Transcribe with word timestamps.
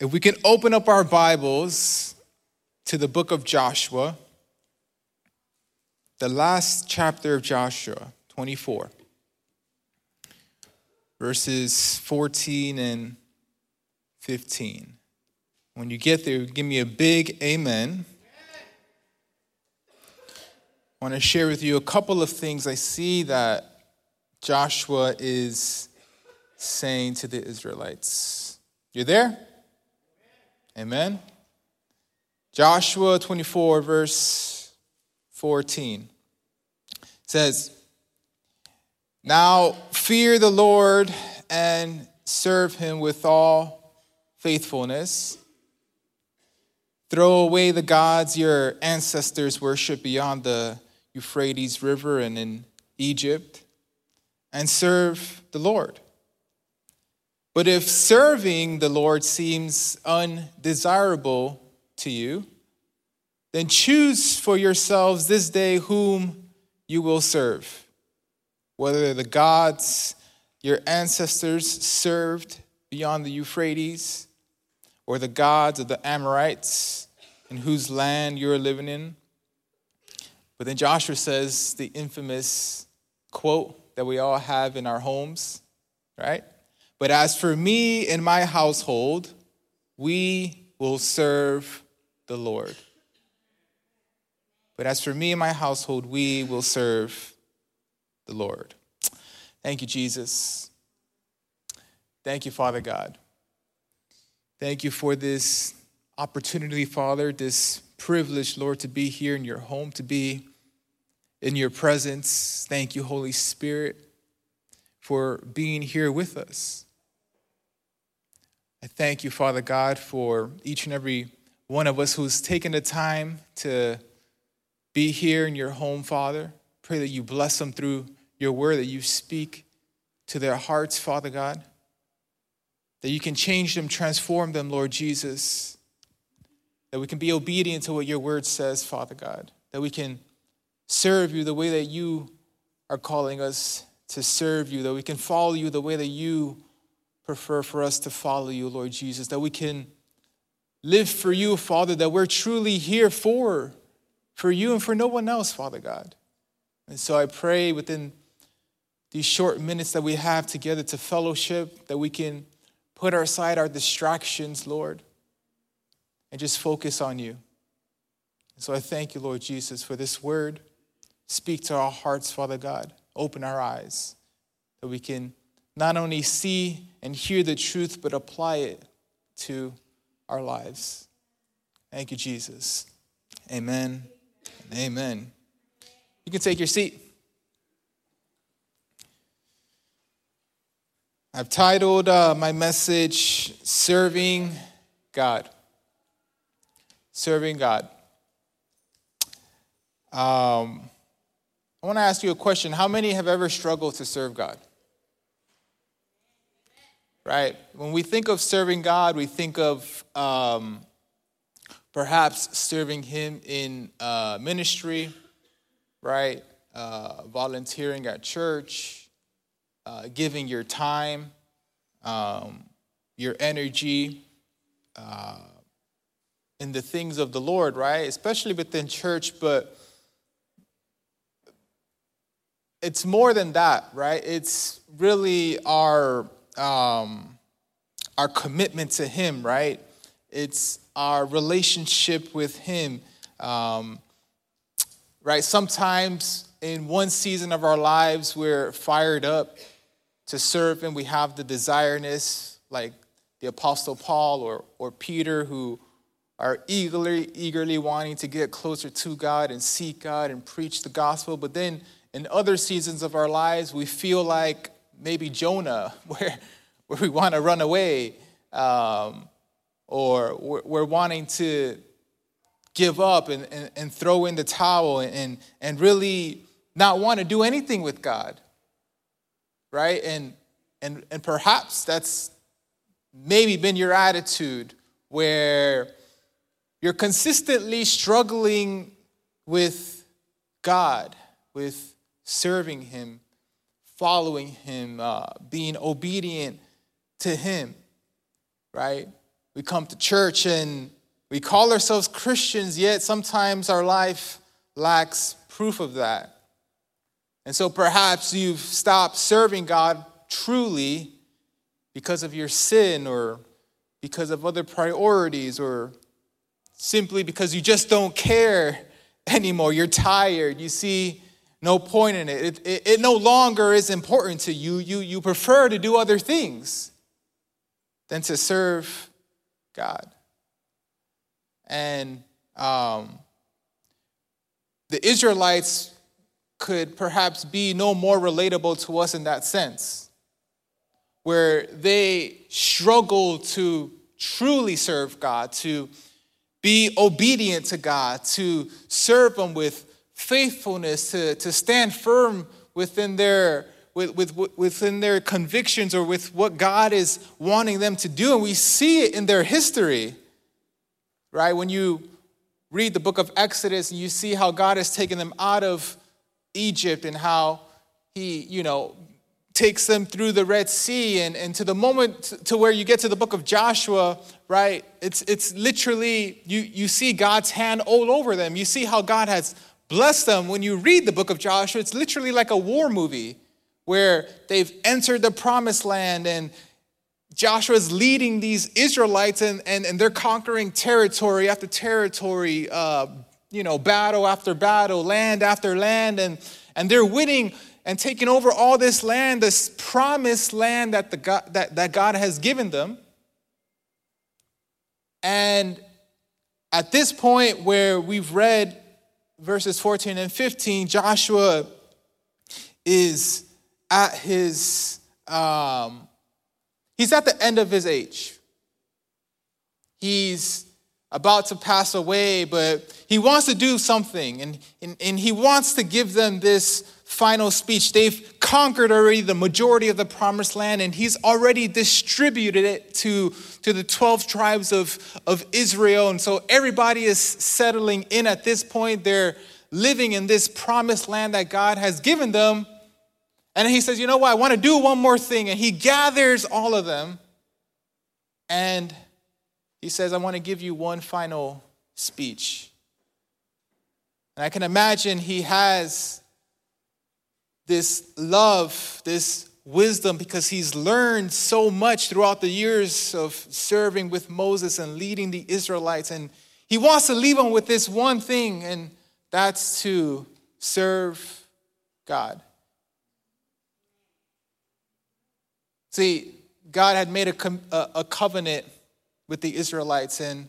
If 0.00 0.14
we 0.14 0.18
can 0.18 0.34
open 0.44 0.72
up 0.72 0.88
our 0.88 1.04
Bibles 1.04 2.14
to 2.86 2.96
the 2.96 3.06
book 3.06 3.30
of 3.30 3.44
Joshua, 3.44 4.16
the 6.18 6.28
last 6.30 6.88
chapter 6.88 7.34
of 7.34 7.42
Joshua, 7.42 8.14
24, 8.30 8.90
verses 11.20 11.98
14 11.98 12.78
and 12.78 13.16
15. 14.20 14.94
When 15.74 15.90
you 15.90 15.98
get 15.98 16.24
there, 16.24 16.46
give 16.46 16.64
me 16.64 16.78
a 16.78 16.86
big 16.86 17.36
amen. 17.42 18.06
I 20.98 21.04
want 21.04 21.12
to 21.12 21.20
share 21.20 21.46
with 21.46 21.62
you 21.62 21.76
a 21.76 21.82
couple 21.82 22.22
of 22.22 22.30
things 22.30 22.66
I 22.66 22.74
see 22.74 23.22
that 23.24 23.82
Joshua 24.40 25.14
is 25.18 25.90
saying 26.56 27.16
to 27.16 27.28
the 27.28 27.44
Israelites. 27.44 28.60
You 28.94 29.04
there? 29.04 29.38
Amen. 30.78 31.18
Joshua 32.52 33.18
24, 33.18 33.82
verse 33.82 34.72
14 35.32 36.08
says, 37.26 37.70
Now 39.24 39.72
fear 39.92 40.38
the 40.38 40.50
Lord 40.50 41.12
and 41.48 42.06
serve 42.24 42.74
him 42.74 43.00
with 43.00 43.24
all 43.24 43.94
faithfulness. 44.38 45.38
Throw 47.08 47.40
away 47.40 47.72
the 47.72 47.82
gods 47.82 48.38
your 48.38 48.76
ancestors 48.80 49.60
worshiped 49.60 50.02
beyond 50.02 50.44
the 50.44 50.78
Euphrates 51.14 51.82
River 51.82 52.20
and 52.20 52.38
in 52.38 52.64
Egypt, 52.98 53.62
and 54.52 54.68
serve 54.68 55.42
the 55.50 55.58
Lord. 55.58 55.98
But 57.54 57.66
if 57.66 57.88
serving 57.88 58.78
the 58.78 58.88
Lord 58.88 59.24
seems 59.24 59.98
undesirable 60.04 61.60
to 61.96 62.10
you, 62.10 62.46
then 63.52 63.66
choose 63.66 64.38
for 64.38 64.56
yourselves 64.56 65.26
this 65.26 65.50
day 65.50 65.78
whom 65.78 66.50
you 66.86 67.02
will 67.02 67.20
serve, 67.20 67.86
whether 68.76 69.12
the 69.12 69.24
gods 69.24 70.14
your 70.62 70.80
ancestors 70.86 71.68
served 71.68 72.60
beyond 72.90 73.24
the 73.24 73.30
Euphrates, 73.30 74.26
or 75.06 75.18
the 75.18 75.28
gods 75.28 75.80
of 75.80 75.88
the 75.88 76.06
Amorites 76.06 77.08
in 77.50 77.56
whose 77.56 77.90
land 77.90 78.38
you're 78.38 78.58
living 78.58 78.88
in. 78.88 79.16
But 80.56 80.66
then 80.66 80.76
Joshua 80.76 81.16
says 81.16 81.74
the 81.74 81.86
infamous 81.86 82.86
quote 83.32 83.96
that 83.96 84.04
we 84.04 84.18
all 84.18 84.38
have 84.38 84.76
in 84.76 84.86
our 84.86 85.00
homes, 85.00 85.62
right? 86.16 86.44
But 87.00 87.10
as 87.10 87.34
for 87.34 87.56
me 87.56 88.06
and 88.08 88.22
my 88.22 88.44
household, 88.44 89.32
we 89.96 90.66
will 90.78 90.98
serve 90.98 91.82
the 92.26 92.36
Lord. 92.36 92.76
But 94.76 94.86
as 94.86 95.02
for 95.02 95.14
me 95.14 95.32
and 95.32 95.38
my 95.38 95.54
household, 95.54 96.04
we 96.04 96.44
will 96.44 96.62
serve 96.62 97.34
the 98.26 98.34
Lord. 98.34 98.74
Thank 99.64 99.80
you, 99.80 99.86
Jesus. 99.86 100.70
Thank 102.22 102.44
you, 102.44 102.52
Father 102.52 102.82
God. 102.82 103.16
Thank 104.58 104.84
you 104.84 104.90
for 104.90 105.16
this 105.16 105.72
opportunity, 106.18 106.84
Father, 106.84 107.32
this 107.32 107.80
privilege, 107.96 108.58
Lord, 108.58 108.78
to 108.80 108.88
be 108.88 109.08
here 109.08 109.34
in 109.34 109.44
your 109.46 109.58
home, 109.58 109.90
to 109.92 110.02
be 110.02 110.48
in 111.40 111.56
your 111.56 111.70
presence. 111.70 112.66
Thank 112.68 112.94
you, 112.94 113.04
Holy 113.04 113.32
Spirit, 113.32 113.96
for 115.00 115.38
being 115.38 115.80
here 115.80 116.12
with 116.12 116.36
us. 116.36 116.84
I 118.82 118.86
thank 118.86 119.24
you, 119.24 119.30
Father 119.30 119.60
God, 119.60 119.98
for 119.98 120.52
each 120.64 120.86
and 120.86 120.94
every 120.94 121.32
one 121.66 121.86
of 121.86 121.98
us 122.00 122.14
who's 122.14 122.40
taken 122.40 122.72
the 122.72 122.80
time 122.80 123.40
to 123.56 123.98
be 124.94 125.12
here 125.12 125.46
in 125.46 125.54
your 125.54 125.70
home, 125.70 126.02
Father. 126.02 126.54
Pray 126.80 126.98
that 126.98 127.08
you 127.08 127.22
bless 127.22 127.58
them 127.58 127.72
through 127.72 128.06
your 128.38 128.52
word, 128.52 128.76
that 128.76 128.86
you 128.86 129.02
speak 129.02 129.66
to 130.28 130.38
their 130.38 130.56
hearts, 130.56 130.98
Father 130.98 131.28
God. 131.28 131.62
That 133.02 133.10
you 133.10 133.20
can 133.20 133.34
change 133.34 133.74
them, 133.74 133.86
transform 133.86 134.52
them, 134.52 134.70
Lord 134.70 134.90
Jesus. 134.90 135.76
That 136.90 137.00
we 137.00 137.06
can 137.06 137.18
be 137.18 137.32
obedient 137.32 137.84
to 137.84 137.92
what 137.92 138.06
your 138.06 138.18
word 138.18 138.46
says, 138.46 138.82
Father 138.82 139.14
God. 139.14 139.52
That 139.72 139.82
we 139.82 139.90
can 139.90 140.20
serve 140.88 141.34
you 141.34 141.44
the 141.44 141.54
way 141.54 141.68
that 141.68 141.84
you 141.84 142.30
are 142.88 142.98
calling 142.98 143.42
us 143.42 143.84
to 144.08 144.22
serve 144.22 144.72
you. 144.72 144.82
That 144.82 144.94
we 144.94 145.02
can 145.02 145.16
follow 145.16 145.52
you 145.52 145.68
the 145.68 145.82
way 145.82 145.96
that 145.96 146.06
you 146.06 146.56
prefer 147.30 147.62
for 147.62 147.84
us 147.84 148.00
to 148.00 148.10
follow 148.10 148.48
you, 148.48 148.68
Lord 148.68 148.90
Jesus, 148.90 149.28
that 149.28 149.38
we 149.38 149.50
can 149.50 149.86
live 150.82 151.08
for 151.08 151.30
you, 151.30 151.56
Father, 151.56 151.94
that 151.94 152.10
we're 152.10 152.26
truly 152.26 152.76
here 152.76 153.08
for, 153.08 153.72
for 154.34 154.50
you 154.50 154.72
and 154.72 154.82
for 154.82 154.96
no 154.96 155.06
one 155.06 155.28
else, 155.28 155.52
Father 155.52 155.78
God. 155.78 156.16
And 156.88 156.98
so 156.98 157.16
I 157.16 157.26
pray 157.26 157.70
within 157.70 158.12
these 159.12 159.26
short 159.26 159.60
minutes 159.60 159.92
that 159.92 160.02
we 160.02 160.16
have 160.16 160.48
together 160.48 160.82
to 160.82 160.98
fellowship, 160.98 161.86
that 161.86 161.98
we 161.98 162.10
can 162.10 162.46
put 162.96 163.14
aside 163.14 163.58
our 163.58 163.68
distractions, 163.68 164.66
Lord, 164.66 165.04
and 166.32 166.40
just 166.40 166.58
focus 166.58 167.00
on 167.00 167.20
you. 167.20 167.36
And 168.56 168.64
so 168.64 168.74
I 168.74 168.80
thank 168.80 169.14
you, 169.14 169.20
Lord 169.20 169.40
Jesus, 169.40 169.84
for 169.84 169.94
this 169.94 170.20
word. 170.20 170.58
Speak 171.28 171.60
to 171.66 171.76
our 171.76 171.92
hearts, 171.92 172.32
Father 172.32 172.58
God. 172.58 172.92
Open 173.14 173.44
our 173.44 173.60
eyes 173.60 174.16
that 174.80 174.88
we 174.88 174.98
can 174.98 175.32
not 175.76 175.96
only 175.96 176.22
see 176.22 176.89
and 177.02 177.14
hear 177.14 177.42
the 177.42 177.54
truth, 177.54 178.00
but 178.02 178.12
apply 178.12 178.56
it 178.56 178.82
to 179.36 179.72
our 180.28 180.40
lives. 180.40 181.08
Thank 181.90 182.10
you, 182.10 182.16
Jesus. 182.16 182.86
Amen. 183.50 184.04
Amen. 184.74 185.32
You 186.24 186.32
can 186.32 186.40
take 186.40 186.58
your 186.58 186.66
seat. 186.66 187.00
I've 191.32 191.48
titled 191.48 192.08
uh, 192.08 192.34
my 192.36 192.52
message, 192.52 193.60
Serving 193.62 194.50
God. 195.12 195.48
Serving 197.12 197.56
God. 197.56 197.88
Um, 200.12 200.90
I 201.82 201.86
want 201.86 201.96
to 201.96 202.02
ask 202.02 202.22
you 202.22 202.30
a 202.30 202.34
question. 202.34 202.72
How 202.72 202.88
many 202.88 203.12
have 203.12 203.28
ever 203.28 203.48
struggled 203.48 203.94
to 203.96 204.04
serve 204.04 204.34
God? 204.34 204.58
Right? 207.30 207.54
When 207.74 207.92
we 207.92 208.02
think 208.02 208.26
of 208.26 208.40
serving 208.40 208.82
God, 208.82 209.14
we 209.14 209.24
think 209.24 209.56
of 209.56 210.04
um, 210.16 210.80
perhaps 211.92 212.58
serving 212.58 213.04
Him 213.04 213.40
in 213.46 213.92
uh, 214.00 214.38
ministry, 214.40 215.14
right? 216.02 216.42
Uh, 216.74 217.22
volunteering 217.28 218.08
at 218.08 218.24
church, 218.24 219.08
uh, 219.86 220.08
giving 220.12 220.48
your 220.48 220.64
time, 220.64 221.30
um, 222.02 222.64
your 223.16 223.36
energy 223.38 224.22
uh, 224.96 225.38
in 226.58 226.72
the 226.72 226.82
things 226.82 227.16
of 227.16 227.30
the 227.30 227.40
Lord, 227.40 227.76
right? 227.76 228.08
Especially 228.08 228.54
within 228.54 228.88
church, 228.88 229.38
but 229.38 229.78
it's 232.82 233.04
more 233.04 233.32
than 233.32 233.52
that, 233.52 233.88
right? 233.94 234.20
It's 234.26 234.80
really 234.98 235.60
our 235.64 236.28
um, 236.58 237.38
our 238.18 238.28
commitment 238.28 238.92
to 238.92 239.06
Him, 239.06 239.42
right? 239.42 239.80
It's 240.30 240.78
our 240.94 241.26
relationship 241.26 242.34
with 242.34 242.58
Him, 242.58 243.00
um, 243.38 243.98
right? 245.22 245.42
Sometimes 245.42 246.48
in 246.60 246.86
one 246.86 247.10
season 247.10 247.52
of 247.52 247.64
our 247.64 247.76
lives, 247.76 248.36
we're 248.36 248.72
fired 248.72 249.24
up 249.24 249.56
to 250.26 250.38
serve 250.38 250.84
and 250.84 250.94
We 250.94 251.04
have 251.04 251.34
the 251.34 251.42
desireness, 251.42 252.58
like 252.70 252.92
the 253.40 253.48
Apostle 253.48 253.96
Paul 253.96 254.42
or, 254.42 254.64
or 254.78 254.92
Peter, 254.92 255.44
who 255.44 255.80
are 256.38 256.62
eagerly, 256.68 257.28
eagerly 257.34 257.78
wanting 257.78 258.16
to 258.16 258.28
get 258.28 258.50
closer 258.50 258.88
to 258.88 259.16
God 259.16 259.50
and 259.50 259.62
seek 259.62 260.00
God 260.00 260.30
and 260.30 260.44
preach 260.44 260.82
the 260.82 260.88
gospel. 260.88 261.36
But 261.36 261.52
then 261.52 261.80
in 262.14 262.26
other 262.30 262.56
seasons 262.56 263.02
of 263.02 263.14
our 263.14 263.28
lives, 263.28 263.74
we 263.74 263.86
feel 263.86 264.22
like 264.22 264.70
maybe 265.00 265.30
Jonah, 265.30 265.94
where, 266.06 266.38
where 266.86 267.00
we 267.00 267.08
want 267.08 267.34
to 267.34 267.40
run 267.40 267.60
away, 267.60 268.16
um, 268.52 269.28
or 269.86 270.36
we're, 270.38 270.62
we're, 270.62 270.84
wanting 270.84 271.26
to 271.26 271.78
give 272.74 273.00
up 273.00 273.28
and, 273.28 273.46
and, 273.50 273.70
and 273.76 273.92
throw 273.92 274.26
in 274.26 274.36
the 274.36 274.44
towel 274.44 275.00
and, 275.00 275.38
and 275.60 275.80
really 275.80 276.44
not 276.74 276.98
want 276.98 277.18
to 277.18 277.24
do 277.24 277.42
anything 277.42 277.82
with 277.82 278.00
God, 278.00 278.40
right? 279.72 280.02
And, 280.04 280.34
and, 280.80 281.04
and 281.10 281.22
perhaps 281.22 281.84
that's 281.84 282.30
maybe 283.12 283.56
been 283.56 283.76
your 283.76 283.92
attitude 283.92 284.74
where 285.08 285.88
you're 286.80 286.92
consistently 286.92 287.84
struggling 287.84 288.92
with 289.46 290.04
God, 290.62 291.16
with 291.52 291.94
serving 292.24 292.82
Him 292.82 293.20
following 294.00 294.48
him, 294.48 294.98
uh, 294.98 295.26
being 295.50 295.76
obedient 295.76 296.58
to 297.18 297.36
him, 297.36 297.74
right? 298.72 299.06
we 299.54 299.62
come 299.62 299.86
to 299.86 299.98
church 299.98 300.46
and 300.46 300.90
we 301.28 301.38
call 301.38 301.70
ourselves 301.70 302.08
Christians, 302.08 302.78
yet 302.78 303.02
sometimes 303.02 303.68
our 303.68 303.84
life 303.84 304.38
lacks 304.74 305.36
proof 305.50 305.80
of 305.80 305.92
that. 305.94 306.34
And 307.44 307.54
so 307.54 307.68
perhaps 307.68 308.32
you've 308.32 308.58
stopped 308.58 309.16
serving 309.16 309.66
God 309.66 310.02
truly 310.30 311.12
because 311.92 312.22
of 312.22 312.32
your 312.32 312.48
sin 312.48 313.06
or 313.06 313.40
because 314.00 314.30
of 314.30 314.46
other 314.46 314.64
priorities 314.64 315.60
or 315.60 315.92
simply 316.72 317.22
because 317.22 317.54
you 317.54 317.60
just 317.60 317.90
don't 317.90 318.16
care 318.16 318.78
anymore. 319.26 319.74
You're 319.74 319.86
tired. 319.86 320.58
You 320.58 320.70
see 320.70 321.22
no 321.62 321.78
point 321.78 322.16
in 322.16 322.28
it. 322.28 322.44
It, 322.44 322.66
it, 322.66 322.86
it 322.86 323.00
no 323.00 323.14
longer 323.14 323.72
is 323.72 323.90
important 323.90 324.40
to 324.42 324.52
you. 324.52 324.78
you. 324.78 325.00
You 325.00 325.20
prefer 325.20 325.68
to 325.68 325.78
do 325.78 325.96
other 325.96 326.18
things 326.18 326.92
than 328.08 328.22
to 328.22 328.36
serve 328.36 329.10
God. 329.74 330.10
And 331.66 332.22
um, 332.56 333.18
the 334.88 335.06
Israelites 335.06 335.94
could 336.58 336.96
perhaps 336.96 337.44
be 337.44 337.72
no 337.72 337.94
more 337.94 338.18
relatable 338.18 338.84
to 338.86 338.98
us 338.98 339.14
in 339.14 339.24
that 339.24 339.44
sense, 339.44 340.10
where 341.22 341.66
they 341.66 342.38
struggle 342.48 343.38
to 343.38 343.90
truly 344.18 344.76
serve 344.76 345.18
God, 345.20 345.52
to 345.52 345.88
be 346.62 346.94
obedient 346.98 347.66
to 347.66 347.78
God, 347.78 348.24
to 348.24 348.68
serve 348.88 349.36
Him 349.36 349.54
with 349.54 349.89
faithfulness, 350.20 351.10
to, 351.12 351.34
to 351.36 351.50
stand 351.50 351.94
firm 351.94 352.46
within 352.74 353.16
their, 353.16 353.66
with, 353.94 354.14
with, 354.14 354.36
within 354.56 355.00
their 355.00 355.20
convictions 355.20 355.94
or 355.94 356.04
with 356.04 356.34
what 356.34 356.58
God 356.58 356.92
is 356.92 357.26
wanting 357.38 357.80
them 357.80 357.96
to 357.96 358.08
do. 358.08 358.34
And 358.34 358.42
we 358.42 358.54
see 358.54 359.02
it 359.02 359.14
in 359.14 359.26
their 359.26 359.42
history, 359.42 360.14
right? 361.32 361.54
When 361.54 361.68
you 361.68 362.08
read 362.70 362.92
the 362.92 363.00
book 363.00 363.18
of 363.18 363.32
Exodus 363.36 363.90
and 363.90 363.98
you 363.98 364.08
see 364.08 364.34
how 364.34 364.52
God 364.52 364.76
has 364.76 364.94
taken 364.94 365.18
them 365.18 365.32
out 365.38 365.64
of 365.64 365.96
Egypt 366.54 367.04
and 367.04 367.16
how 367.16 367.60
He, 368.14 368.40
you 368.40 368.62
know, 368.62 368.94
takes 369.54 369.86
them 369.86 370.06
through 370.06 370.32
the 370.32 370.44
Red 370.44 370.70
Sea 370.70 371.22
and, 371.22 371.36
and 371.36 371.54
to 371.54 371.64
the 371.64 371.74
moment 371.74 372.34
to 372.44 372.56
where 372.56 372.70
you 372.70 372.84
get 372.84 373.00
to 373.00 373.08
the 373.08 373.16
book 373.16 373.32
of 373.32 373.44
Joshua, 373.44 374.18
right? 374.48 374.84
It's, 375.02 375.22
it's 375.22 375.52
literally, 375.54 376.40
you, 376.44 376.60
you 376.60 376.88
see 376.88 377.12
God's 377.12 377.50
hand 377.50 377.80
all 377.82 378.10
over 378.10 378.36
them. 378.36 378.54
You 378.56 378.64
see 378.64 378.84
how 378.84 379.02
God 379.02 379.28
has 379.28 379.54
blessed 379.90 380.24
them. 380.24 380.48
When 380.48 380.62
you 380.62 380.76
read 380.76 381.04
the 381.04 381.12
book 381.12 381.28
of 381.28 381.38
Joshua, 381.38 381.80
it's 381.80 381.92
literally 381.92 382.32
like 382.32 382.50
a 382.50 382.56
war 382.56 382.88
movie 382.88 383.36
where 383.84 384.28
they've 384.48 384.72
entered 384.84 385.20
the 385.20 385.32
promised 385.32 385.84
land 385.84 386.26
and 386.26 386.50
Joshua's 387.34 387.92
leading 387.92 388.40
these 388.40 388.68
Israelites 388.68 389.42
and, 389.42 389.62
and, 389.66 389.84
and 389.84 389.98
they're 389.98 390.08
conquering 390.08 390.72
territory 390.72 391.48
after 391.48 391.66
territory, 391.66 392.68
uh, 392.70 393.06
you 393.50 393.62
know, 393.62 393.78
battle 393.78 394.26
after 394.26 394.54
battle, 394.54 395.04
land 395.04 395.42
after 395.42 395.76
land, 395.76 396.20
and, 396.20 396.38
and 396.76 396.90
they're 396.90 397.04
winning 397.04 397.52
and 397.84 397.98
taking 397.98 398.28
over 398.28 398.52
all 398.52 398.78
this 398.78 399.02
land, 399.02 399.42
this 399.42 399.74
promised 399.76 400.52
land 400.52 400.94
that, 400.94 401.10
the 401.10 401.16
God, 401.16 401.52
that, 401.52 401.74
that 401.76 401.92
God 401.92 402.14
has 402.14 402.38
given 402.38 402.70
them. 402.70 402.98
And 405.22 405.80
at 406.72 406.92
this 406.92 407.12
point 407.12 407.62
where 407.62 408.00
we've 408.00 408.32
read 408.32 408.80
verses 409.40 409.80
14 409.80 410.18
and 410.18 410.30
15, 410.30 410.86
Joshua 410.86 411.66
is 412.84 413.44
at 413.90 414.14
his, 414.14 415.00
um, 415.26 416.06
he's 416.96 417.12
at 417.12 417.24
the 417.24 417.42
end 417.42 417.58
of 417.58 417.70
his 417.70 417.86
age. 417.86 418.38
He's 419.98 420.66
about 421.12 421.46
to 421.46 421.56
pass 421.56 421.94
away, 421.94 422.44
but 422.44 423.04
he 423.08 423.18
wants 423.18 423.46
to 423.46 423.54
do 423.54 423.78
something, 423.78 424.40
and, 424.40 424.58
and, 424.80 424.96
and 425.00 425.18
he 425.18 425.32
wants 425.32 425.74
to 425.74 425.82
give 425.82 426.12
them 426.14 426.40
this 426.40 426.84
final 427.20 427.50
speech. 427.50 427.92
They've 427.92 428.34
conquered 428.40 428.90
already 428.90 429.20
the 429.20 429.34
majority 429.34 429.90
of 429.90 429.98
the 429.98 430.06
promised 430.06 430.56
land, 430.56 430.80
and 430.80 430.94
he's 430.94 431.22
already 431.22 431.68
distributed 431.68 432.64
it 432.64 432.94
to, 432.94 433.34
to 433.60 433.74
the 433.74 433.84
12 433.84 434.26
tribes 434.26 434.72
of, 434.72 435.20
of 435.26 435.44
Israel. 435.52 436.08
And 436.08 436.18
so 436.18 436.42
everybody 436.48 437.04
is 437.04 437.20
settling 437.20 438.04
in 438.08 438.26
at 438.26 438.42
this 438.42 438.64
point. 438.64 439.04
They're 439.04 439.36
living 439.70 440.12
in 440.12 440.28
this 440.28 440.48
promised 440.48 441.10
land 441.10 441.34
that 441.34 441.50
God 441.50 441.76
has 441.76 442.00
given 442.00 442.32
them. 442.32 442.66
And 443.54 443.68
he 443.68 443.82
says, 443.82 444.00
You 444.00 444.06
know 444.06 444.16
what? 444.16 444.30
I 444.30 444.34
want 444.36 444.54
to 444.54 444.58
do 444.58 444.78
one 444.78 444.96
more 444.96 445.18
thing. 445.18 445.50
And 445.50 445.58
he 445.58 445.72
gathers 445.72 446.46
all 446.46 446.74
of 446.74 446.86
them. 446.86 447.18
And 448.48 448.94
he 449.82 449.90
says, 449.90 450.14
I 450.14 450.16
want 450.16 450.36
to 450.36 450.40
give 450.40 450.62
you 450.62 450.72
one 450.72 451.00
final 451.00 451.62
speech. 451.96 452.70
And 454.38 454.44
I 454.44 454.48
can 454.48 454.62
imagine 454.62 455.18
he 455.18 455.42
has 455.42 456.19
this 457.70 458.10
love, 458.16 459.00
this 459.04 459.48
wisdom, 459.64 460.16
because 460.16 460.48
he's 460.48 460.74
learned 460.74 461.32
so 461.32 461.70
much 461.70 462.08
throughout 462.08 462.40
the 462.40 462.48
years 462.48 463.14
of 463.14 463.32
serving 463.32 464.10
with 464.10 464.28
Moses 464.28 464.80
and 464.80 464.96
leading 464.96 465.30
the 465.30 465.44
Israelites. 465.46 466.10
And 466.10 466.30
he 466.66 466.78
wants 466.78 467.06
to 467.06 467.14
leave 467.14 467.36
them 467.36 467.52
with 467.52 467.66
this 467.66 467.88
one 467.88 468.20
thing, 468.20 468.64
and 468.64 468.90
that's 469.30 469.82
to 469.82 470.26
serve 470.58 471.46
God. 472.06 472.40
See, 475.92 476.34
God 476.72 476.96
had 476.96 477.08
made 477.08 477.28
a, 477.28 477.90
a 477.94 478.02
covenant 478.02 478.66
with 479.28 479.40
the 479.42 479.54
Israelites, 479.54 480.20
and 480.20 480.48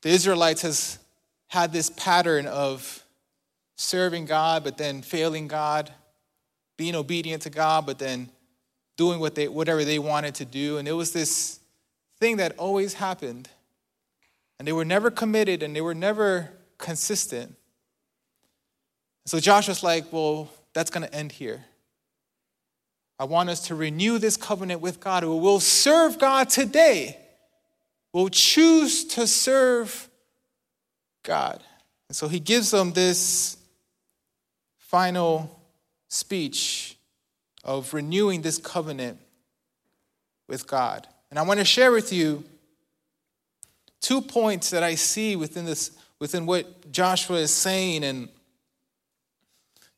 the 0.00 0.08
Israelites 0.08 0.62
has 0.62 0.98
had 1.48 1.74
this 1.74 1.90
pattern 1.90 2.46
of 2.46 3.02
serving 3.76 4.24
God, 4.24 4.64
but 4.64 4.78
then 4.78 5.02
failing 5.02 5.48
God, 5.48 5.92
being 6.76 6.94
obedient 6.94 7.42
to 7.42 7.50
God, 7.50 7.86
but 7.86 7.98
then 7.98 8.30
doing 8.96 9.20
what 9.20 9.34
they, 9.34 9.48
whatever 9.48 9.84
they 9.84 9.98
wanted 9.98 10.34
to 10.36 10.44
do. 10.44 10.78
And 10.78 10.88
it 10.88 10.92
was 10.92 11.12
this 11.12 11.60
thing 12.18 12.38
that 12.38 12.58
always 12.58 12.94
happened. 12.94 13.48
And 14.58 14.66
they 14.66 14.72
were 14.72 14.84
never 14.84 15.10
committed 15.10 15.62
and 15.62 15.76
they 15.76 15.82
were 15.82 15.94
never 15.94 16.50
consistent. 16.78 17.54
So 19.26 19.38
Joshua's 19.38 19.82
like, 19.82 20.10
well, 20.12 20.48
that's 20.72 20.90
going 20.90 21.06
to 21.06 21.14
end 21.14 21.32
here. 21.32 21.64
I 23.18 23.24
want 23.24 23.48
us 23.48 23.66
to 23.68 23.74
renew 23.74 24.18
this 24.18 24.36
covenant 24.36 24.80
with 24.80 25.00
God. 25.00 25.24
We 25.24 25.30
will 25.30 25.60
serve 25.60 26.18
God 26.18 26.48
today. 26.48 27.18
We'll 28.12 28.28
choose 28.28 29.04
to 29.06 29.26
serve 29.26 30.08
God. 31.22 31.62
And 32.08 32.16
so 32.16 32.28
he 32.28 32.40
gives 32.40 32.70
them 32.70 32.92
this 32.92 33.56
final 34.88 35.60
speech 36.08 36.96
of 37.64 37.92
renewing 37.92 38.42
this 38.42 38.58
covenant 38.58 39.18
with 40.48 40.66
God. 40.66 41.06
And 41.30 41.38
I 41.38 41.42
want 41.42 41.58
to 41.58 41.64
share 41.64 41.90
with 41.90 42.12
you 42.12 42.44
two 44.00 44.20
points 44.20 44.70
that 44.70 44.82
I 44.82 44.94
see 44.94 45.36
within 45.36 45.64
this 45.64 45.90
within 46.18 46.46
what 46.46 46.90
Joshua 46.90 47.38
is 47.38 47.52
saying 47.52 48.04
and 48.04 48.28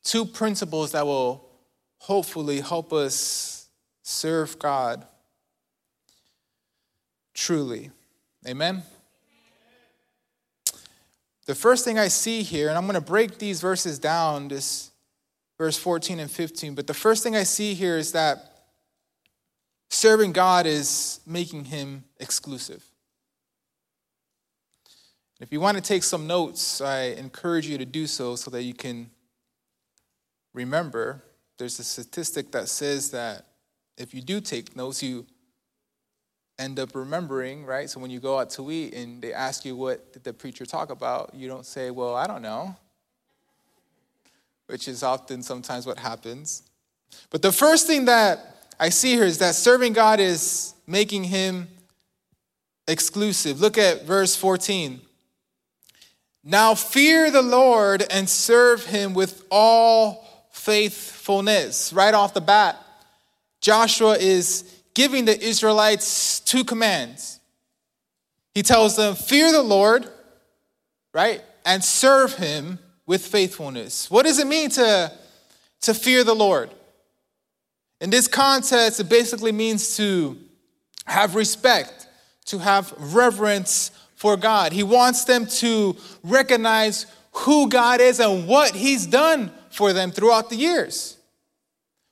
two 0.02 0.24
principles 0.24 0.92
that 0.92 1.06
will 1.06 1.48
hopefully 1.98 2.60
help 2.60 2.92
us 2.92 3.68
serve 4.02 4.58
God 4.58 5.06
truly. 7.34 7.90
Amen. 8.46 8.82
The 11.48 11.54
first 11.54 11.82
thing 11.82 11.98
I 11.98 12.08
see 12.08 12.42
here, 12.42 12.68
and 12.68 12.76
I'm 12.76 12.84
going 12.84 12.94
to 12.94 13.00
break 13.00 13.38
these 13.38 13.62
verses 13.62 13.98
down, 13.98 14.48
this 14.48 14.90
verse 15.56 15.78
14 15.78 16.20
and 16.20 16.30
15, 16.30 16.74
but 16.74 16.86
the 16.86 16.92
first 16.92 17.22
thing 17.22 17.34
I 17.34 17.44
see 17.44 17.72
here 17.72 17.96
is 17.96 18.12
that 18.12 18.66
serving 19.88 20.32
God 20.32 20.66
is 20.66 21.20
making 21.26 21.64
him 21.64 22.04
exclusive. 22.20 22.84
If 25.40 25.50
you 25.50 25.58
want 25.58 25.78
to 25.78 25.82
take 25.82 26.02
some 26.02 26.26
notes, 26.26 26.82
I 26.82 27.14
encourage 27.16 27.66
you 27.66 27.78
to 27.78 27.86
do 27.86 28.06
so 28.06 28.36
so 28.36 28.50
that 28.50 28.64
you 28.64 28.74
can 28.74 29.08
remember. 30.52 31.24
There's 31.56 31.78
a 31.78 31.84
statistic 31.84 32.52
that 32.52 32.68
says 32.68 33.10
that 33.12 33.46
if 33.96 34.12
you 34.12 34.20
do 34.20 34.42
take 34.42 34.76
notes, 34.76 35.02
you 35.02 35.24
end 36.58 36.78
up 36.78 36.94
remembering, 36.94 37.64
right? 37.64 37.88
So 37.88 38.00
when 38.00 38.10
you 38.10 38.20
go 38.20 38.38
out 38.38 38.50
to 38.50 38.70
eat 38.70 38.94
and 38.94 39.22
they 39.22 39.32
ask 39.32 39.64
you 39.64 39.76
what 39.76 40.12
did 40.12 40.24
the 40.24 40.32
preacher 40.32 40.66
talk 40.66 40.90
about, 40.90 41.34
you 41.34 41.48
don't 41.48 41.64
say, 41.64 41.90
"Well, 41.90 42.14
I 42.14 42.26
don't 42.26 42.42
know." 42.42 42.76
Which 44.66 44.88
is 44.88 45.02
often 45.02 45.42
sometimes 45.42 45.86
what 45.86 45.98
happens. 45.98 46.62
But 47.30 47.42
the 47.42 47.52
first 47.52 47.86
thing 47.86 48.04
that 48.06 48.56
I 48.78 48.90
see 48.90 49.14
here 49.14 49.24
is 49.24 49.38
that 49.38 49.54
serving 49.54 49.92
God 49.92 50.20
is 50.20 50.74
making 50.86 51.24
him 51.24 51.68
exclusive. 52.86 53.60
Look 53.60 53.78
at 53.78 54.04
verse 54.04 54.36
14. 54.36 55.00
Now 56.44 56.74
fear 56.74 57.30
the 57.30 57.42
Lord 57.42 58.04
and 58.10 58.28
serve 58.28 58.86
him 58.86 59.14
with 59.14 59.44
all 59.50 60.46
faithfulness. 60.52 61.92
Right 61.92 62.14
off 62.14 62.34
the 62.34 62.40
bat, 62.40 62.76
Joshua 63.60 64.16
is 64.16 64.64
giving 64.98 65.26
the 65.26 65.40
Israelites 65.40 66.40
two 66.40 66.64
commands. 66.64 67.38
He 68.52 68.64
tells 68.64 68.96
them, 68.96 69.14
Fear 69.14 69.52
the 69.52 69.62
Lord, 69.62 70.08
right? 71.14 71.40
And 71.64 71.84
serve 71.84 72.34
him 72.34 72.80
with 73.06 73.24
faithfulness. 73.24 74.10
What 74.10 74.26
does 74.26 74.40
it 74.40 74.48
mean 74.48 74.70
to, 74.70 75.12
to 75.82 75.94
fear 75.94 76.24
the 76.24 76.34
Lord? 76.34 76.70
In 78.00 78.10
this 78.10 78.26
context, 78.26 78.98
it 78.98 79.08
basically 79.08 79.52
means 79.52 79.96
to 79.98 80.36
have 81.06 81.36
respect, 81.36 82.08
to 82.46 82.58
have 82.58 82.92
reverence 82.98 83.92
for 84.16 84.36
God. 84.36 84.72
He 84.72 84.82
wants 84.82 85.22
them 85.26 85.46
to 85.46 85.96
recognize 86.24 87.06
who 87.30 87.68
God 87.68 88.00
is 88.00 88.18
and 88.18 88.48
what 88.48 88.74
He's 88.74 89.06
done 89.06 89.52
for 89.70 89.92
them 89.92 90.10
throughout 90.10 90.50
the 90.50 90.56
years, 90.56 91.18